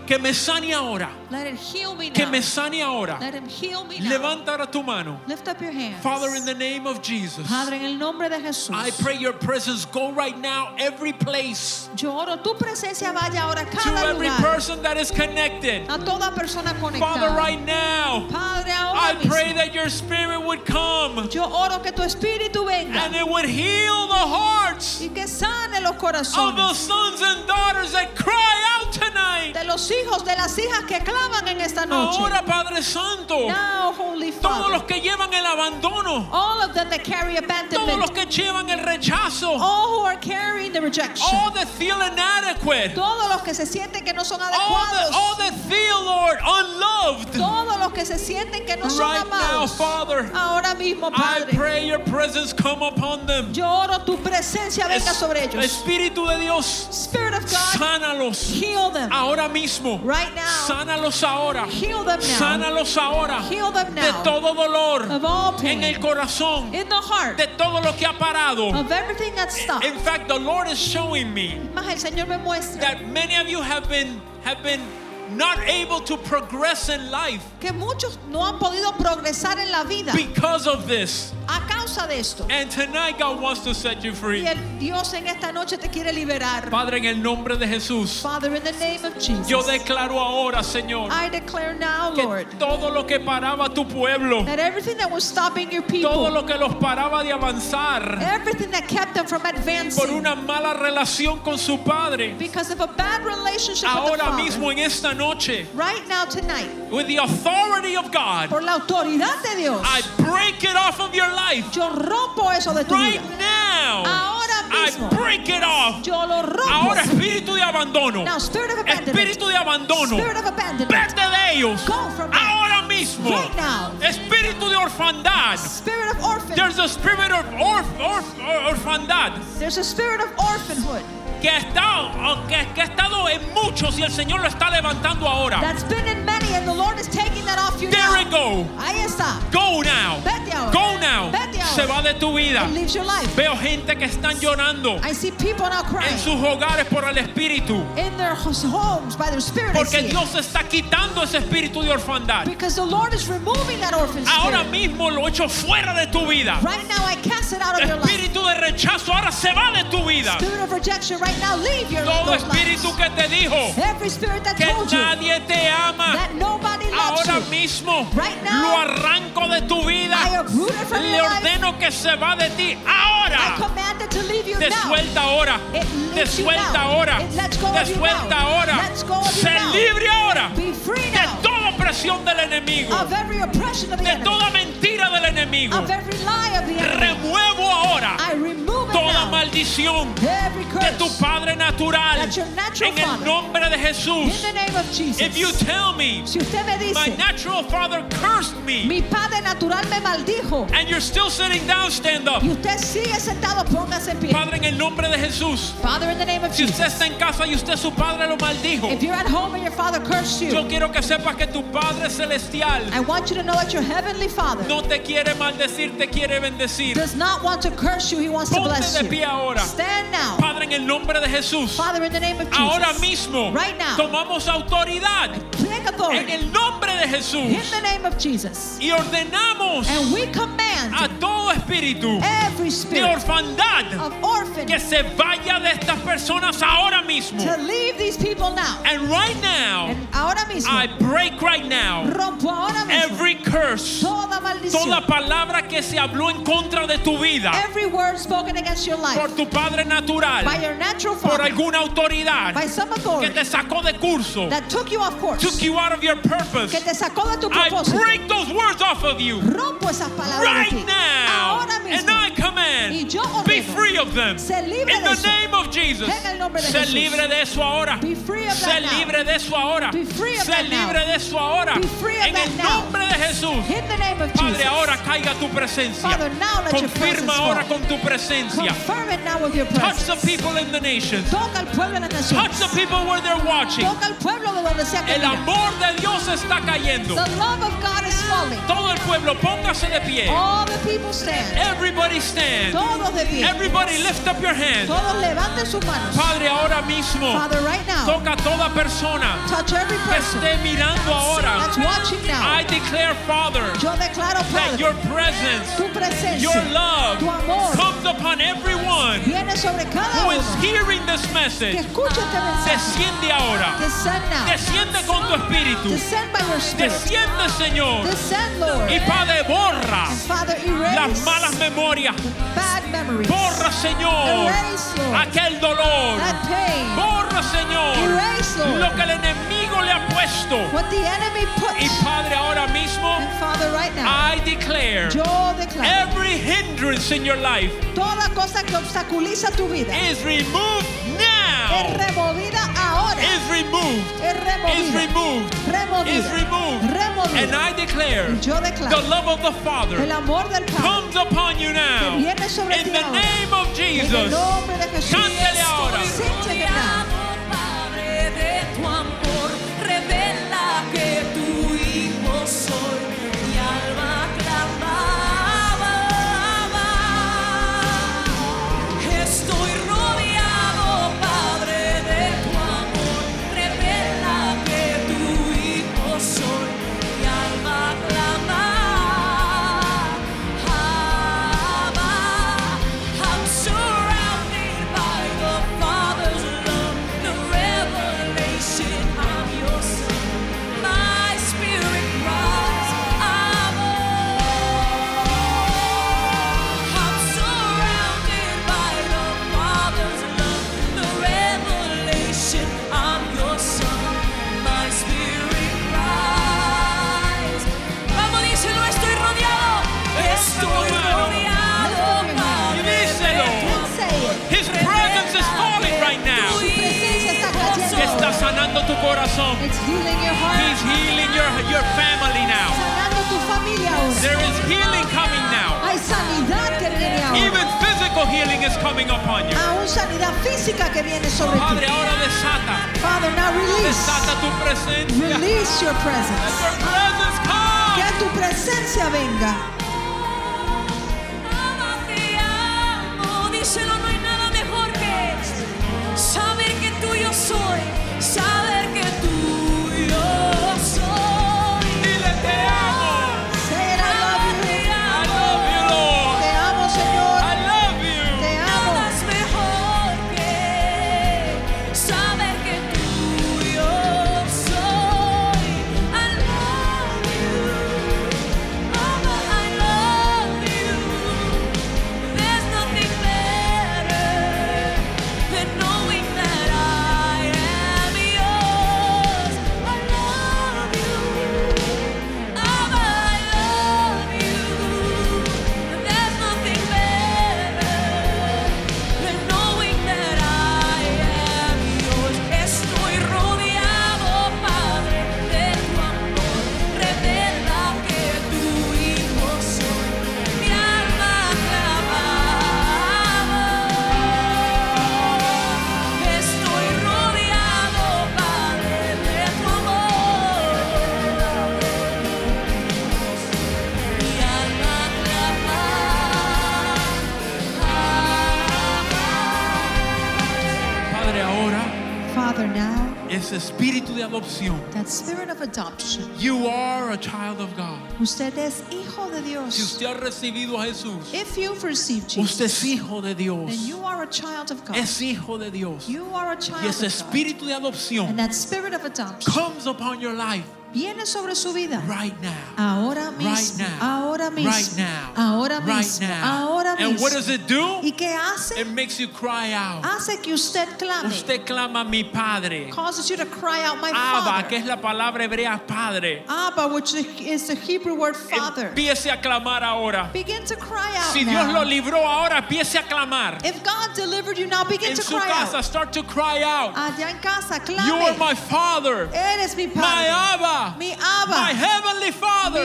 [0.09, 1.07] Que me sane ahora.
[1.29, 3.19] Let it heal me Que me sane ahora.
[3.21, 4.09] Let him heal me now.
[4.09, 5.21] Levanta ahora tu mano.
[5.27, 6.01] Lift up your hands.
[6.01, 8.73] Father, in the name of Jesus, Padre, en el nombre de Jesús.
[8.73, 13.61] I pray your presence go right now every place Yo oro tu presencia vaya ahora
[13.61, 14.41] a to every lugar.
[14.41, 15.83] person that is connected.
[15.87, 19.55] A toda persona Father, right now, Padre, I ahora pray mismo.
[19.57, 24.07] that your spirit would come Yo oro que tu espíritu venga and it would heal
[24.07, 25.93] the hearts y que sane los
[26.35, 29.53] of the sons and daughters that cry out tonight.
[29.53, 32.19] de los hijos, de las hijas que claman en esta noche.
[32.19, 37.03] Ahora, Padre Santo, Now, Holy todos los que llevan el abandono, all of them that
[37.03, 37.35] carry
[37.69, 42.01] todos los que llevan el rechazo, all who are carrying the rejection, all that feel
[42.01, 46.03] inadequate, todos los que se sienten que no son all that, all adecuados, that feel,
[46.03, 47.33] Lord, unloved.
[47.37, 49.75] todos los que se sienten que no son now, amados.
[49.77, 53.51] Father, Ahora mismo, I Padre, pray your presence come upon them.
[53.53, 55.63] yo oro tu presencia venga sobre ellos.
[55.63, 59.88] Espíritu de Dios, Spirit of God, sánalos heal them ahora mismo.
[59.97, 60.67] Right now.
[60.67, 61.65] Sánalos ahora.
[61.67, 62.25] Heal them now.
[62.25, 67.37] Sánalos ahora Heal them de todo dolor of all en el corazón, in the heart
[67.37, 68.73] de todo lo que ha parado.
[68.73, 69.85] of everything that's stopped.
[69.85, 73.47] In fact, the Lord is showing me Más el Señor me muestra that many of
[73.47, 74.81] you have been have been
[75.35, 80.11] not able to progress in life que muchos no han podido progresar en la vida
[80.15, 81.33] because of this.
[81.89, 82.45] Causa de esto.
[82.49, 84.47] And tonight God wants to set you Y free.
[84.47, 86.69] el Dios en esta noche te quiere liberar.
[86.69, 89.13] Padre, en el nombre de Jesús, Father, in the name of
[89.47, 93.85] yo Jesus, declaro ahora, Señor, I declare now, que Lord, todo lo que paraba tu
[93.85, 98.21] pueblo, that everything that was stopping your todo people, lo que los paraba de avanzar
[98.21, 102.79] everything that kept them from por advancing una mala relación con su padre, because of
[102.81, 107.17] a bad relationship with the ahora mismo en esta noche, right now, tonight, with the
[107.17, 111.71] authority of God, por la autoridad de Dios, I break it off of your life.
[111.79, 113.37] Yo rompo eso de tu Right vida.
[113.37, 115.09] now, Ahora I mismo.
[115.11, 116.05] break it off.
[116.05, 116.69] Yo lo rompo.
[116.69, 118.25] Ahora espíritu de abandono.
[118.25, 119.15] Now, spirit of abandonment.
[119.17, 120.17] Espíritu de abandono.
[120.19, 120.49] Spirit of.
[120.89, 121.85] Vete de ellos.
[121.87, 122.31] Go from.
[122.33, 123.29] Ahora mismo.
[123.31, 123.91] Right now.
[124.01, 125.57] Espíritu de orfandad.
[125.57, 126.55] Spirit of orphan.
[126.55, 131.03] There's a spirit of orf, orf, or- orfandad There's a spirit of orphanhood
[131.41, 135.25] que ha, estado, que, que ha estado en muchos y el Señor lo está levantando
[135.25, 135.61] ahora.
[135.61, 138.19] that's been in many, and the Lord is taking that off you There now.
[138.19, 138.67] it go.
[138.77, 139.39] Ahí está.
[139.49, 140.19] Go now.
[140.21, 140.38] Vete
[141.75, 142.67] Se va de tu vida.
[143.35, 147.85] Veo gente que están llorando en sus hogares por el espíritu.
[147.97, 149.71] in their hos- homes by their spirit.
[149.75, 150.09] I Porque.
[150.09, 152.45] Dios está quitando ese espíritu de orfandad.
[152.45, 156.59] Because the Lord is removing that orphan Ahora mismo lo echo fuera de tu vida.
[156.63, 158.09] Right now, I cast it out of your life.
[158.11, 160.37] Espíritu de rechazo ahora se va de tu vida.
[160.39, 164.57] Spirit of rejection, right now, leave your Todo espíritu que te dijo Every spirit that
[164.57, 166.15] que nadie te ama,
[166.93, 170.17] ahora mismo lo arranco de tu vida.
[170.91, 173.55] Le your ordeno que se va de ti ahora.
[174.59, 175.59] Te suelta ahora.
[176.13, 177.19] Te suelta ahora.
[177.73, 178.89] Te suelta ahora.
[179.31, 182.95] Se libre ahora de toda opresión del enemigo.
[183.97, 185.77] De toda mentira del enemigo.
[185.77, 186.99] of every lie of the enemy.
[186.99, 188.17] Remuevo ahora
[188.91, 192.19] toda maldición de tu Padre natural.
[192.81, 194.41] En el nombre de in Jesús.
[194.41, 195.21] the name of Jesus.
[195.21, 199.83] If you tell me si usted me my natural father cursed me mi padre natural
[199.89, 202.43] me maldijo, and you're still sitting down, stand up.
[202.43, 204.31] y usted sigue sentado, póngase en pie.
[204.31, 205.73] Padre, en el nombre de Jesús.
[205.81, 206.93] Father, in the name of Si usted Jesus.
[206.93, 209.73] está en casa y usted su padre lo maldijo, If you're at home and your
[209.73, 213.43] father cursed yo you, quiero que sepas que tu Padre celestial I want you to
[213.43, 216.95] know that your heavenly father no te quiere maldecir, te quiere bendecir.
[216.95, 219.09] does not want to curse you, he wants to Ponte bless de you.
[219.09, 219.59] pie ahora.
[219.59, 220.37] Stand now.
[220.37, 221.75] Padre, en el nombre de Jesús.
[221.75, 222.59] Father, in the name of Jesus.
[222.59, 223.95] Ahora mismo Right now.
[223.97, 225.35] tomamos autoridad
[226.11, 228.77] en el nombre de in Jesús the name of Jesus.
[228.81, 235.03] y ordenamos And we command a todo espíritu every de orfandad of orphan que se
[235.15, 237.43] vaya de estas personas ahora mismo.
[237.43, 238.81] to leave these people now.
[238.85, 244.01] And right now, And ahora mismo, I break right now rompo ahora mismo every curse,
[244.01, 244.83] toda maldición.
[244.83, 248.97] toda palabra que se habló en contra de tu vida Every word spoken against your
[248.97, 252.89] life por tu Padre natural, by your natural por alguna autoridad by some
[253.19, 256.15] que te sacó de curso, that took you off course, took you out of your
[256.17, 256.71] purpose.
[256.71, 257.97] que te sacó de tu I propósito.
[257.99, 260.83] break those words off of you Rompo esas palabras de right ti.
[260.85, 261.59] now.
[261.59, 262.07] Ahora And.
[262.07, 264.37] I command, Y yo be free of them.
[264.37, 266.07] In the name of Jesus.
[266.07, 267.97] Se libre de eso ahora.
[267.99, 268.99] Be free of Se that now.
[268.99, 269.89] libre de eso ahora.
[269.91, 270.85] Be free of Se that now.
[270.87, 271.48] libre de eso ahora.
[271.49, 273.69] Be free of En el nombre de Jesús.
[273.69, 274.65] In the name of Padre, Jesus.
[274.65, 276.17] ahora caiga tu presencia.
[276.69, 278.73] Confirma ahora con tu presencia.
[279.73, 281.29] Touch the people in the nations.
[281.31, 283.85] Touch the people where they're watching.
[283.85, 287.15] El amor de Dios está cayendo.
[288.39, 288.59] Falling.
[288.67, 290.27] Todo el pueblo, póngase de pie.
[290.29, 291.57] All the people stand.
[291.57, 292.73] Everybody stand.
[292.73, 293.43] Todos de pie.
[293.43, 294.87] Everybody lift up your hand.
[294.87, 296.15] Todos levanten sus manos.
[296.15, 301.13] Padre, ahora mismo Father, right now, toca toda persona touch every que person esté mirando
[301.13, 301.59] ahora.
[301.59, 302.41] that's watching now.
[302.41, 307.71] I declare, Father, Yo declaro, that Padre, your presence, tu presencia, your love tu amor
[307.75, 311.75] comes upon everyone viene sobre cada who uno is hearing this que message.
[311.75, 312.69] escucha este mensaje.
[312.69, 313.75] Desciende ahora.
[313.79, 314.45] Descend now.
[314.45, 315.89] Desciende con tu espíritu.
[315.89, 316.91] Descend by your spirit.
[316.91, 318.05] Desciende, Señor.
[318.05, 318.28] Descend,
[318.59, 318.91] Lord.
[318.91, 320.57] Y Padre, borra Father,
[320.95, 322.15] las malas memorias.
[322.55, 323.27] bad memories.
[323.27, 326.17] Borra, Señor, Erase, Lord, aquel dolor.
[326.19, 326.95] that pain.
[326.95, 330.57] Borra, Señor, Erase, Lord, lo que el enemigo le ha puesto.
[330.73, 331.73] what the enemy put.
[331.79, 335.23] Y Padre, ahora mismo, And Father, right now, I declare yo
[335.83, 340.85] every hindrance in your life toda cosa que obstaculiza tu vida is removed
[341.69, 342.07] es now.
[342.07, 343.19] removida ahora.
[343.21, 344.05] Is removed.
[344.21, 344.99] Es Is removida.
[344.99, 345.55] removed.
[346.07, 346.83] Is removed.
[346.89, 347.43] Removida.
[347.43, 351.59] And I declare Yo the love of the Father el amor del Padre comes upon
[351.59, 351.99] you now.
[351.99, 353.19] que viene sobre In ti the ahora.
[353.21, 354.31] name of En el Jesus.
[354.31, 355.11] nombre de Jesús.
[355.11, 355.99] Cántele ahora.
[419.39, 419.63] Corazón.
[419.63, 420.59] It's healing your heart.
[420.59, 422.69] He's healing your, your family now.
[422.75, 424.21] Sanando tu familia ahora.
[424.21, 425.79] There is healing coming now.
[425.83, 427.39] Hay sanidad que viene ahora.
[427.39, 429.55] Even physical healing is coming upon you.
[429.57, 431.91] Aún sanidad física que viene sobre Padre, ti.
[431.91, 432.75] ahora desata.
[433.01, 433.87] Father, now release.
[433.87, 435.37] Desata tu presencia.
[435.37, 436.55] Release your Let presence.
[436.61, 437.95] your presence come.
[437.95, 439.78] Que tu presencia venga.
[523.51, 524.79] Ese espíritu de adopción.
[524.91, 526.29] that spirit of adoption.
[526.37, 527.99] You are a child of God.
[528.19, 529.79] Usted es hijo de Si Dios.
[529.79, 532.51] usted ha recibido a Jesús, If you've received Jesus.
[532.51, 533.69] usted es hijo de Dios.
[533.69, 534.95] then you are a child of God.
[534.97, 536.07] Es hijo de Dios.
[536.07, 537.33] You are a child Y ese of God.
[537.33, 541.71] espíritu de adopción And that spirit of adoption comes upon your life viene sobre su
[541.73, 542.01] vida.
[542.07, 542.53] right now.
[542.77, 543.79] Ahora Right mismo.
[543.79, 543.99] now.
[544.01, 544.71] Ahora mismo.
[544.71, 545.33] Right now.
[545.35, 546.27] Ahora Right mismo.
[546.27, 546.67] now.
[546.67, 547.37] Ahora And what mismo.
[547.37, 547.99] does it do?
[548.01, 548.79] ¿Y qué hace?
[548.79, 550.03] It makes you cry out.
[550.05, 551.27] Hace que usted clame.
[551.27, 552.89] Usted clama mi padre.
[552.91, 554.81] Causes you to cry out, my Abba, que Father.
[554.81, 556.43] es la palabra hebrea padre.
[556.47, 558.87] Abba, which is the Hebrew word Father.
[558.89, 560.29] Empiece a clamar ahora.
[560.33, 561.73] Begin to cry out Si Dios now.
[561.83, 563.57] lo libró ahora, empiece a clamar.
[563.63, 565.85] If God delivered you now, begin En to su cry casa, out.
[565.85, 566.95] start to cry out.
[566.95, 568.07] Allá en casa, clame.
[568.07, 570.29] You are my father, Eres mi my Padre.
[570.79, 571.51] Abba, Mi Abba.
[571.51, 572.78] my heavenly Mi father.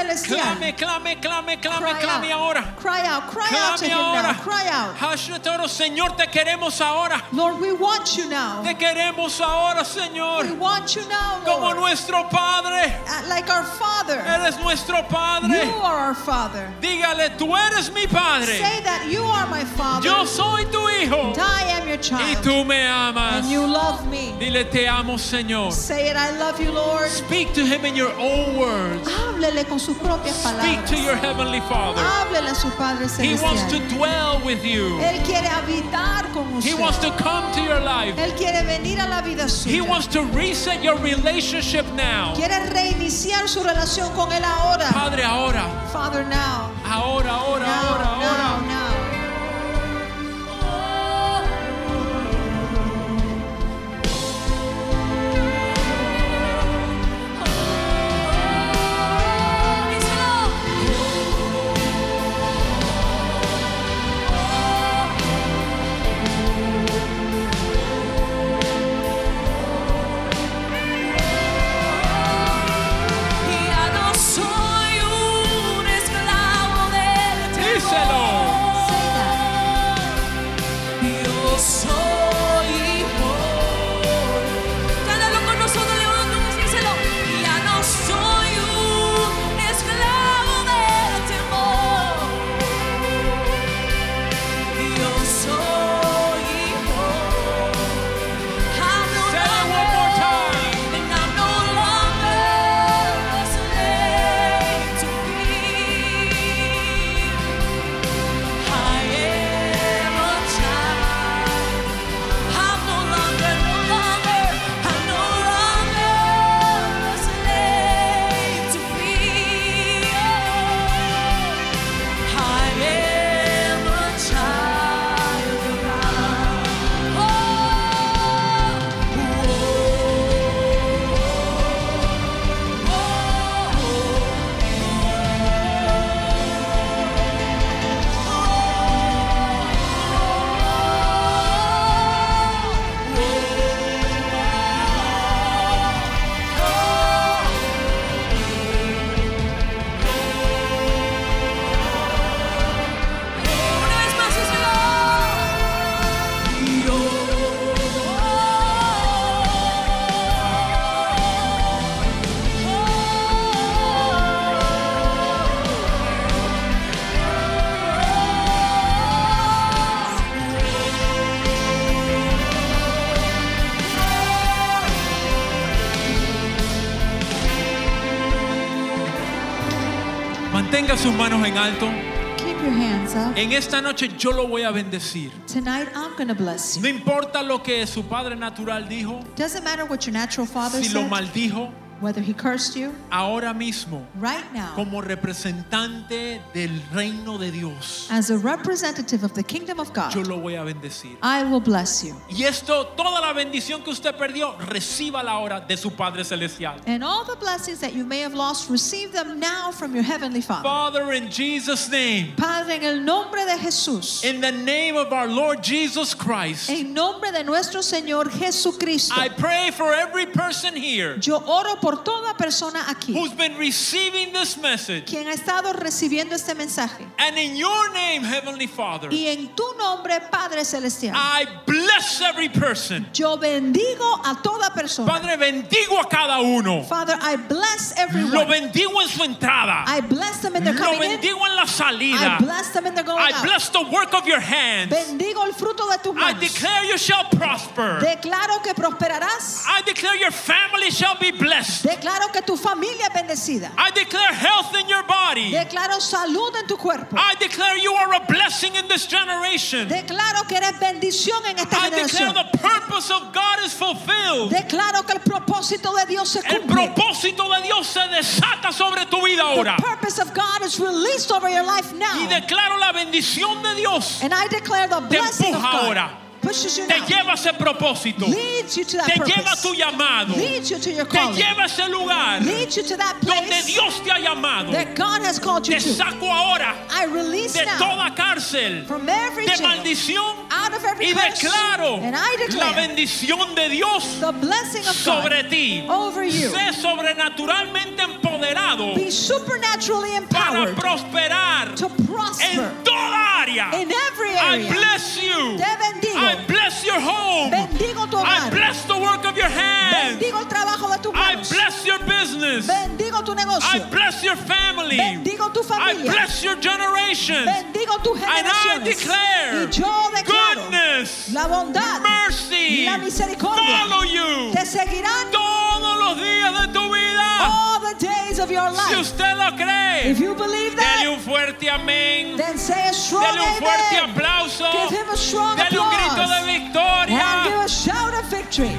[0.00, 0.56] Celestial.
[0.56, 2.40] Clame, clame, clame, clame, Cry clame out.
[2.40, 2.74] ahora.
[2.78, 3.22] Cry out.
[3.30, 4.14] Cry out to Clame him now.
[4.16, 4.34] ahora.
[4.40, 4.96] Cry out.
[4.96, 7.22] Hashtag, Señor, te queremos ahora.
[7.32, 8.62] Lord, we want you now.
[8.62, 10.58] Te queremos ahora, We Señor.
[10.58, 11.76] want you now, Como Lord.
[11.76, 12.92] nuestro Padre.
[13.28, 14.18] Like our Father.
[14.26, 15.60] Eres nuestro You Padre.
[15.82, 16.72] are our Father.
[16.80, 18.58] Dígale, tú eres mi Padre.
[18.58, 20.06] Say that you are my Father.
[20.08, 21.34] Yo soy tu hijo.
[21.38, 22.42] I am your Y child.
[22.42, 23.44] tú me amas.
[23.44, 24.32] And you love me.
[24.38, 25.72] Dile, te amo, Señor.
[25.72, 27.08] Say it, I love you, Lord.
[27.10, 29.06] Speak to him in your own words.
[29.08, 32.00] Háblele con sus propias Speak to your heavenly Father.
[32.02, 33.98] Háblele a su Padre He wants to celestial.
[33.98, 34.98] dwell with you.
[35.00, 36.78] Él quiere habitar con He usted.
[36.80, 38.14] wants to come to your life.
[38.16, 39.48] Él quiere venir a la vida He
[39.80, 39.88] suya.
[39.88, 42.34] wants to reset your relationship now.
[42.34, 44.90] Quiere reiniciar su relación con Él ahora.
[44.92, 46.70] Padre, ahora, Father, now.
[46.84, 48.60] ahora, ahora, Now, ahora, ahora.
[48.66, 48.69] now.
[180.90, 181.86] Mantenga sus manos en alto.
[182.36, 183.36] Keep your hands up.
[183.36, 185.30] En esta noche yo lo voy a bendecir.
[185.46, 186.82] Tonight I'm to bless you.
[186.82, 190.92] No importa lo que su padre natural dijo, Doesn't matter what your natural father si
[190.92, 191.70] lo said, maldijo,
[192.00, 198.30] whether he cursed you, ahora mismo, right now, como representante del reino de Dios, as
[198.30, 201.16] a representative of the kingdom of God, yo lo voy a bendecir.
[201.22, 202.14] I will bless you.
[202.28, 206.80] Y esto, toda la bendición que usted perdió, reciba la hora de su Padre Celestial.
[206.86, 210.40] And all the blessings that you may have lost, receive them now from your heavenly
[210.40, 210.62] Father.
[210.62, 215.26] Father, in Jesus' name, Padre, en el nombre de Jesús, in the name of our
[215.26, 221.18] Lord Jesus Christ, en nombre de nuestro Señor Jesucristo, I pray for every person here
[221.20, 225.04] yo oro por toda persona aquí who's been receiving this message.
[225.06, 227.06] quien ha estado recibiendo este mensaje.
[227.18, 232.48] And in your name, Heavenly Father, Y en tu nombre, Padre Celestial, I bless every
[232.48, 233.06] person.
[233.14, 235.10] yo bendigo a toda persona.
[235.12, 236.82] Padre, bendigo a cada uno.
[236.84, 238.46] Father, I bless Lo everyone.
[238.48, 239.84] bendigo en su entrada.
[239.86, 242.36] I bless them in their Lo bendigo en la I salida.
[242.40, 243.44] bless them in their going I out.
[243.44, 244.90] bless the work of your hands.
[244.90, 248.00] Bendigo el fruto de tus I declare you shall prosper.
[248.00, 249.64] Declaro que prosperarás.
[249.68, 251.79] I declare your family shall be blessed.
[251.82, 253.70] Declaro que tu familia es bendecida.
[253.78, 255.52] I declare health in your body.
[255.52, 257.16] Declaro salud en tu cuerpo.
[257.16, 259.88] I declare you are a blessing in this generation.
[259.88, 262.34] Declaro que eres bendición en esta I declare generación.
[262.52, 264.50] the purpose of God is fulfilled.
[264.52, 266.92] Declaro que el propósito de Dios se El cumple.
[266.94, 269.76] propósito de Dios se desata sobre tu vida The ahora.
[269.78, 272.28] purpose of God is released over your life Y now.
[272.28, 274.20] declaro la bendición de Dios.
[274.22, 276.10] And I declare the Te blessing of God ahora.
[276.86, 278.26] Te lleva a ese propósito.
[278.26, 280.34] Te lleva a tu llamado.
[280.34, 280.60] Te
[281.36, 282.40] lleva a ese lugar
[283.20, 284.72] donde Dios te ha llamado.
[284.72, 286.74] Te saco ahora
[287.52, 290.36] de toda cárcel, de maldición
[291.00, 292.00] y declaro
[292.58, 294.04] la bendición de Dios
[294.92, 295.84] sobre ti.
[296.50, 298.29] Sé sobrenaturalmente empoderado
[298.94, 303.72] Be supernaturally para empowered prosperar to prosper en toda área.
[303.74, 304.72] in every I area.
[304.72, 305.56] bless you.
[305.58, 306.18] Te bendigo.
[306.18, 307.50] I bless your home.
[307.50, 310.18] Bendigo tu I bless the work of your hands.
[310.18, 312.66] Bendigo el trabajo de tus I bless your business.
[312.66, 313.90] Bendigo tu I negocio.
[313.90, 314.96] bless your family.
[314.96, 317.46] Bendigo tu I bless your generations.
[317.46, 324.04] Bendigo tus And I declare y yo declaro goodness, la bondad mercy, la misericordia follow
[324.04, 327.09] you te seguirán todos los días de tu vida.
[327.40, 331.18] All the days of your Si usted lo cree, If you believe dele that, un
[331.20, 332.36] fuerte amén.
[332.36, 334.10] then say a strong Dele un fuerte amen.
[334.16, 334.70] aplauso.
[334.72, 336.32] Give him a strong Dele un grito de applause.
[336.32, 337.64] And give victoria.
[337.64, 338.76] a shout of victory.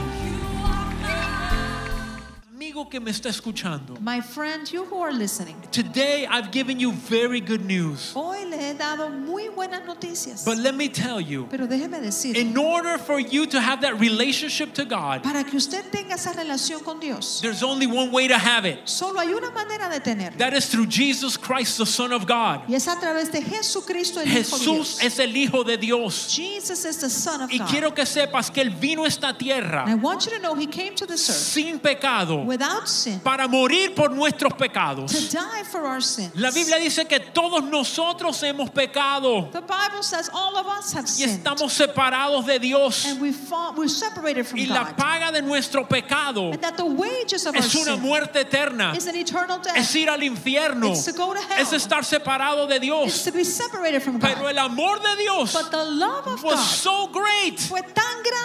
[2.81, 6.91] Amigo que me está escuchando, My friend, you who are listening, today I've given you
[6.91, 8.11] very good news.
[8.15, 10.43] hoy le he dado muy buenas noticias.
[10.45, 13.99] But let me tell you, Pero déjeme decir, in order for you to have that
[13.99, 18.27] relationship to God, para que usted tenga esa relación con Dios, there's only one way
[18.27, 18.79] to have it.
[18.85, 20.37] solo hay una manera de tenerla.
[20.37, 22.61] That is through Jesus Christ, the Son of God.
[22.67, 24.97] Y es a través de Jesucristo, el Hijo de Dios.
[24.97, 26.33] Jesús es el Hijo de Dios.
[26.35, 27.67] Jesus is the Son of Y God.
[27.69, 30.55] quiero que sepas que Él vino a esta tierra And I want you to know
[30.55, 35.31] He came to this earth sin pecado without sin para morir por nuestros to pecados.
[35.31, 36.31] die for our sins.
[36.35, 41.05] La Biblia dice que todos nosotros hemos pecado The Bible says all of us have
[41.05, 41.39] y sinned.
[41.43, 43.05] estamos separados de Dios.
[43.05, 46.85] And we fall, we're separated from Y la paga de nuestro pecado And that the
[46.85, 48.93] wages of our es una sin muerte eterna.
[48.95, 49.75] is an eternal death.
[49.77, 50.91] Es ir al infierno.
[50.91, 51.61] It's to go to hell.
[51.61, 53.23] Es estar separado de It's Dios.
[53.23, 54.49] to be separated from Pero God.
[54.51, 57.95] el amor de Dios But the love of was God so great fue tan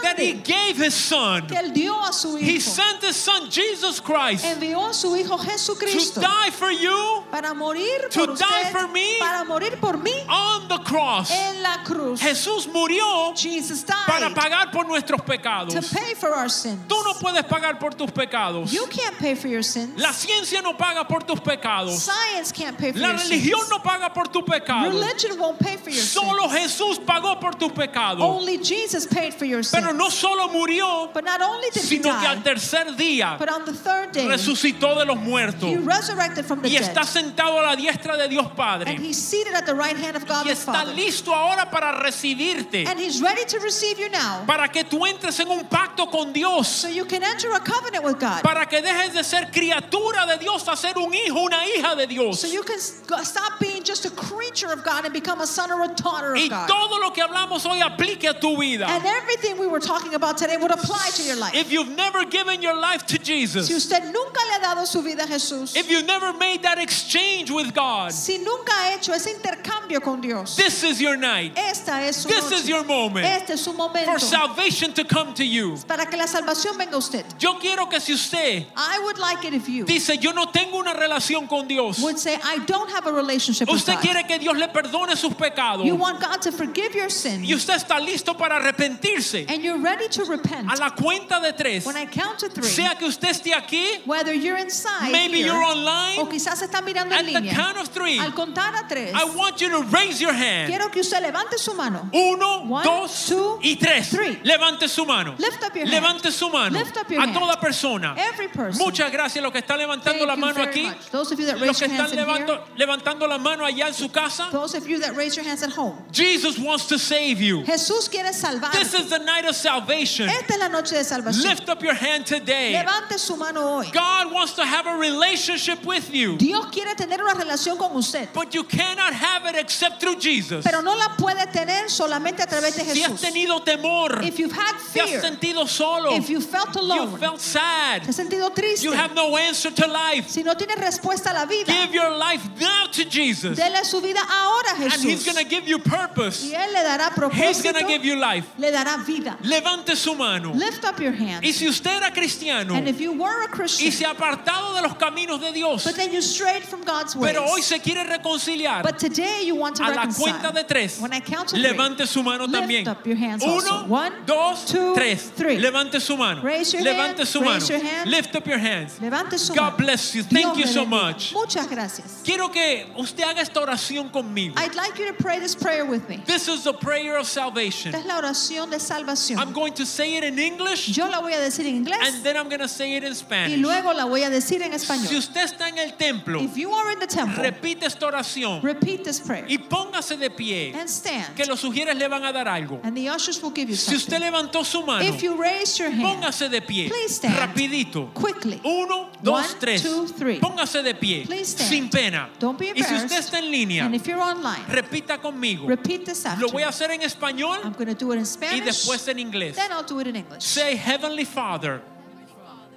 [0.03, 1.47] that He grande gave His Son.
[1.47, 2.61] que Él dio a su He Hijo.
[2.70, 8.08] sent His Son, Jesus Christ, Envió a su Hijo to die for you para morir
[8.10, 9.16] to por die for me.
[9.18, 11.28] para morir por mí on the cross.
[11.32, 12.20] en la cruz.
[12.20, 15.92] Jesús murió Jesus para died pagar por nuestros to pecados.
[15.92, 16.78] pay for our sins.
[16.86, 18.72] Tú no puedes pagar por tus pecados.
[18.72, 19.98] You can't pay for your sins.
[20.00, 21.98] La ciencia no paga por tus pecados.
[21.98, 23.70] Science can't pay for La your religión sins.
[23.70, 24.92] no paga por tus pecados.
[24.92, 26.78] Religion won't pay for your Solo sins.
[26.78, 28.20] Jesús pagó por tus pecados.
[28.20, 29.82] Only Jesus paid for your sins.
[29.82, 33.36] Pero no solo murió, But not only did he sino que al die, tercer día
[33.38, 37.05] but on the third day, resucitó de los muertos he resurrected from the y está
[37.05, 40.27] sentado a la diestra de Dios And Padre he's seated at the right hand of
[40.27, 40.94] God y the está Father.
[40.94, 45.39] listo ahora para recibirte, And he's ready to receive you now para que tú entres
[45.40, 46.68] en un pacto con Dios.
[46.68, 48.43] so you can enter a covenant with God.
[48.43, 52.06] para que dejes de ser criatura de Dios a ser un hijo, una hija de
[52.06, 52.40] Dios.
[52.40, 55.82] So you can stop being just a creature of God and become a son or
[55.85, 56.68] a daughter Y of God.
[56.68, 58.86] todo lo que hablamos hoy aplique a tu vida.
[58.89, 61.55] And everything we were talking about today would apply to your life.
[61.55, 65.24] If you've never given your life to Jesus, usted nunca le ha dado su vida
[65.24, 69.30] a Jesús, if you never made that exchange with God, si nunca ha hecho ese
[69.32, 71.52] intercambio con Dios, this is your night.
[71.56, 72.54] esta es su This noche.
[72.56, 75.76] is your moment Este es su momento for salvation to come to you.
[75.86, 77.24] para que la salvación venga a usted.
[77.38, 80.78] Yo quiero que si usted I would like it if you dice, yo no tengo
[80.78, 84.02] una relación con Dios, would say, I don't have a relationship with usted God.
[84.02, 87.54] quiere que Dios le perdone sus pecados You want God to forgive your sin, y
[87.54, 90.70] usted está listo para arrepentirse and you're ready to repent.
[90.70, 93.76] a la cuenta de tres, When I count to three, sea que usted esté aquí,
[94.07, 97.55] whether you're inside maybe here, you're online, o quizás está mirando at en the línea,
[97.55, 100.69] count of three, al contar a tres, I want you to raise your hand.
[100.69, 102.09] quiero que usted levante su mano.
[102.12, 104.11] Uno, One, dos two, y tres.
[104.11, 104.39] three.
[104.44, 105.35] Levante su mano.
[105.39, 105.90] Lift up your hand.
[105.94, 106.78] Levante su mano.
[106.78, 107.35] Lift up your a hand.
[107.35, 108.15] toda persona.
[108.16, 108.85] Every person.
[108.85, 110.89] Muchas gracias los que están levantando Thank la mano aquí.
[111.11, 114.48] Those of you that Los que están levanto- levantando la mano allá en su casa.
[114.53, 115.97] those of you that raise your hands at home.
[116.12, 117.62] Jesus wants to save you.
[117.65, 118.73] Jesús quiere salvar.
[118.73, 120.28] This is the night of salvation.
[120.28, 121.43] Esta es la noche de salvación.
[121.44, 122.73] Lift up your hand today.
[122.73, 123.90] Levante su mano hoy.
[123.93, 128.28] God wants to have a relationship with you, Dios quiere tener una relación con usted,
[128.32, 130.64] but you cannot have it except through Jesus.
[130.64, 133.20] pero no la puede tener solamente a través de Si has Jesús.
[133.20, 137.18] tenido temor, If you've had te has fear, sentido solo, if you felt you alone,
[137.18, 140.28] felt sad, te has sentido triste, you have no answer to life.
[140.28, 144.01] si no tienes respuesta a la vida, Give your life now to Jesus, dele su
[144.01, 145.26] vida ahora a and He's Jesús.
[145.34, 146.44] going to give you purpose.
[146.44, 148.47] Y Él le dará He's going propósito, to give you life.
[148.59, 149.36] le dará vida.
[149.43, 150.52] Levante su mano.
[150.52, 151.44] Lift up your hands.
[151.44, 153.48] Y si usted era cristiano And if you were a
[153.80, 157.16] y se ha apartado de los caminos de Dios, but then you strayed from God's
[157.16, 160.64] ways, pero hoy se quiere reconciliar, but today you want to a la cuenta de
[160.64, 162.86] tres, When I count to three, levante su mano también.
[162.88, 163.42] up your hands.
[163.44, 165.30] Uno, One, dos, two, tres.
[165.30, 165.58] three.
[165.58, 166.42] Levante su mano.
[166.42, 167.82] Raise your Levante hand, su raise mano.
[167.82, 168.10] your hand.
[168.10, 169.00] Lift up your hands.
[169.00, 170.22] Levante su God bless you.
[170.22, 171.32] Thank Dios you so much.
[171.32, 172.22] Muchas gracias.
[172.24, 174.54] Quiero que usted haga esta oración conmigo.
[174.56, 176.22] I'd like you to pray this prayer with me.
[176.26, 177.94] This is the prayer of salvation.
[177.94, 179.38] Esta es la oración de salvación.
[179.38, 182.24] I'm going to say it in English Yo la voy a decir en inglés and
[182.24, 183.60] then I'm going to say it in y Spanish.
[183.60, 185.16] luego la voy a decir en Si español.
[185.16, 189.05] usted está en el templo, If you are in the temple, repite esta oración repeat
[189.05, 191.35] this prayer y póngase de pie, and stand.
[191.35, 192.81] que los sugieres le van a dar algo.
[192.82, 194.20] And the ushers will give you Si usted something.
[194.32, 197.36] levantó su mano, If you raise your hand póngase de pie, Please stand.
[197.39, 198.10] rapidito.
[198.14, 199.82] quickly, Uno, dos, One, tres.
[199.82, 200.39] two, three.
[200.40, 201.68] Póngase de pie, Please stand.
[201.68, 202.28] sin pena.
[202.39, 203.18] Don't be Y si usted embarrassed.
[203.35, 205.66] está en línea, and if you're online, repita conmigo.
[205.68, 208.23] repeat this after Lo voy a hacer en español I'm going to do it in
[208.23, 209.55] y Spanish, después en inglés.
[209.56, 210.43] then I'll do it in English.
[210.44, 211.82] Say, Heavenly Father,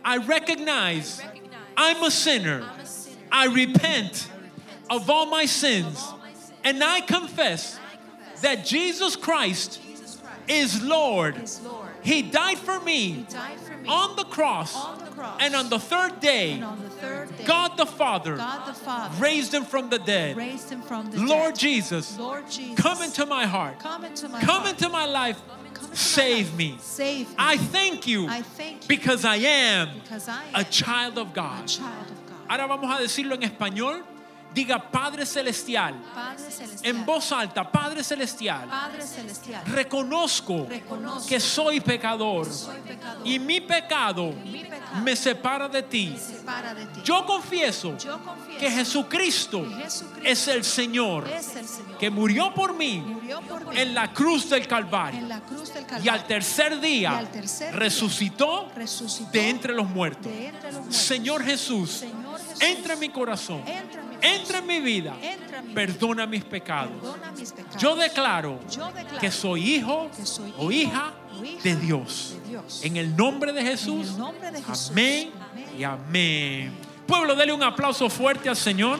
[0.04, 1.22] I recognize
[1.78, 2.68] I'm a sinner.
[3.32, 4.28] I repent
[4.90, 6.04] of all my sins.
[6.64, 7.80] And I confess
[8.42, 9.80] that Jesus Christ
[10.48, 11.36] is Lord.
[12.02, 14.76] He died for me He died for me on the cross.
[14.76, 15.38] on the cross.
[15.42, 18.74] And on the third day, And on the third day, God the Father God the
[18.74, 20.38] Father raised him from the dead.
[20.38, 21.56] raised him from the Lord.
[21.58, 22.18] Jesus,
[22.78, 23.80] come into my heart.
[23.80, 24.70] come into my Come heart.
[24.72, 25.40] into my life.
[25.90, 26.78] Come into my Save me.
[26.80, 27.36] Save me.
[27.38, 31.32] I thank you I thank you because I am because I am a child of
[31.32, 31.68] a God.
[31.68, 32.48] child of God.
[32.50, 34.04] Ahora vamos a decirlo en español.
[34.54, 35.96] Diga Padre Celestial.
[36.14, 36.96] Padre celestial.
[36.96, 38.68] En voz alta, Padre Celestial.
[38.68, 39.64] Padre celestial.
[39.68, 43.28] Reconozco Reconozco que soy pecador soy pecador.
[43.28, 46.10] y mi pecado mi pecado me separa de ti.
[46.14, 47.02] me separa de ti.
[47.04, 52.10] Yo confieso Yo confieso que Jesucristo que Jesucristo es el Señor es el Señor que
[52.10, 55.86] murió por mí murió por mí en la cruz del Calvario en la cruz del
[56.04, 58.68] y al tercer día Y al tercer día resucitó
[59.32, 60.26] de entre los muertos.
[60.32, 60.98] de entre los muertos.
[60.98, 65.16] Señor Jesús, Señor Jesús, entra en mi corazón, entra en mi entra en mi vida,
[65.22, 66.92] Entra en mi perdona mis pecados.
[67.02, 67.82] Perdona mis pecados.
[67.82, 72.36] Yo declaro Yo declaro que soy hijo que soy o hija o hija de Dios.
[72.44, 72.82] de Dios.
[72.84, 74.08] En el nombre de Jesús.
[74.08, 74.90] En el nombre de Jesús.
[74.92, 75.66] Amén Amén.
[75.78, 76.74] y amén.
[77.08, 79.00] Pueblo, dele un aplauso fuerte al Señor.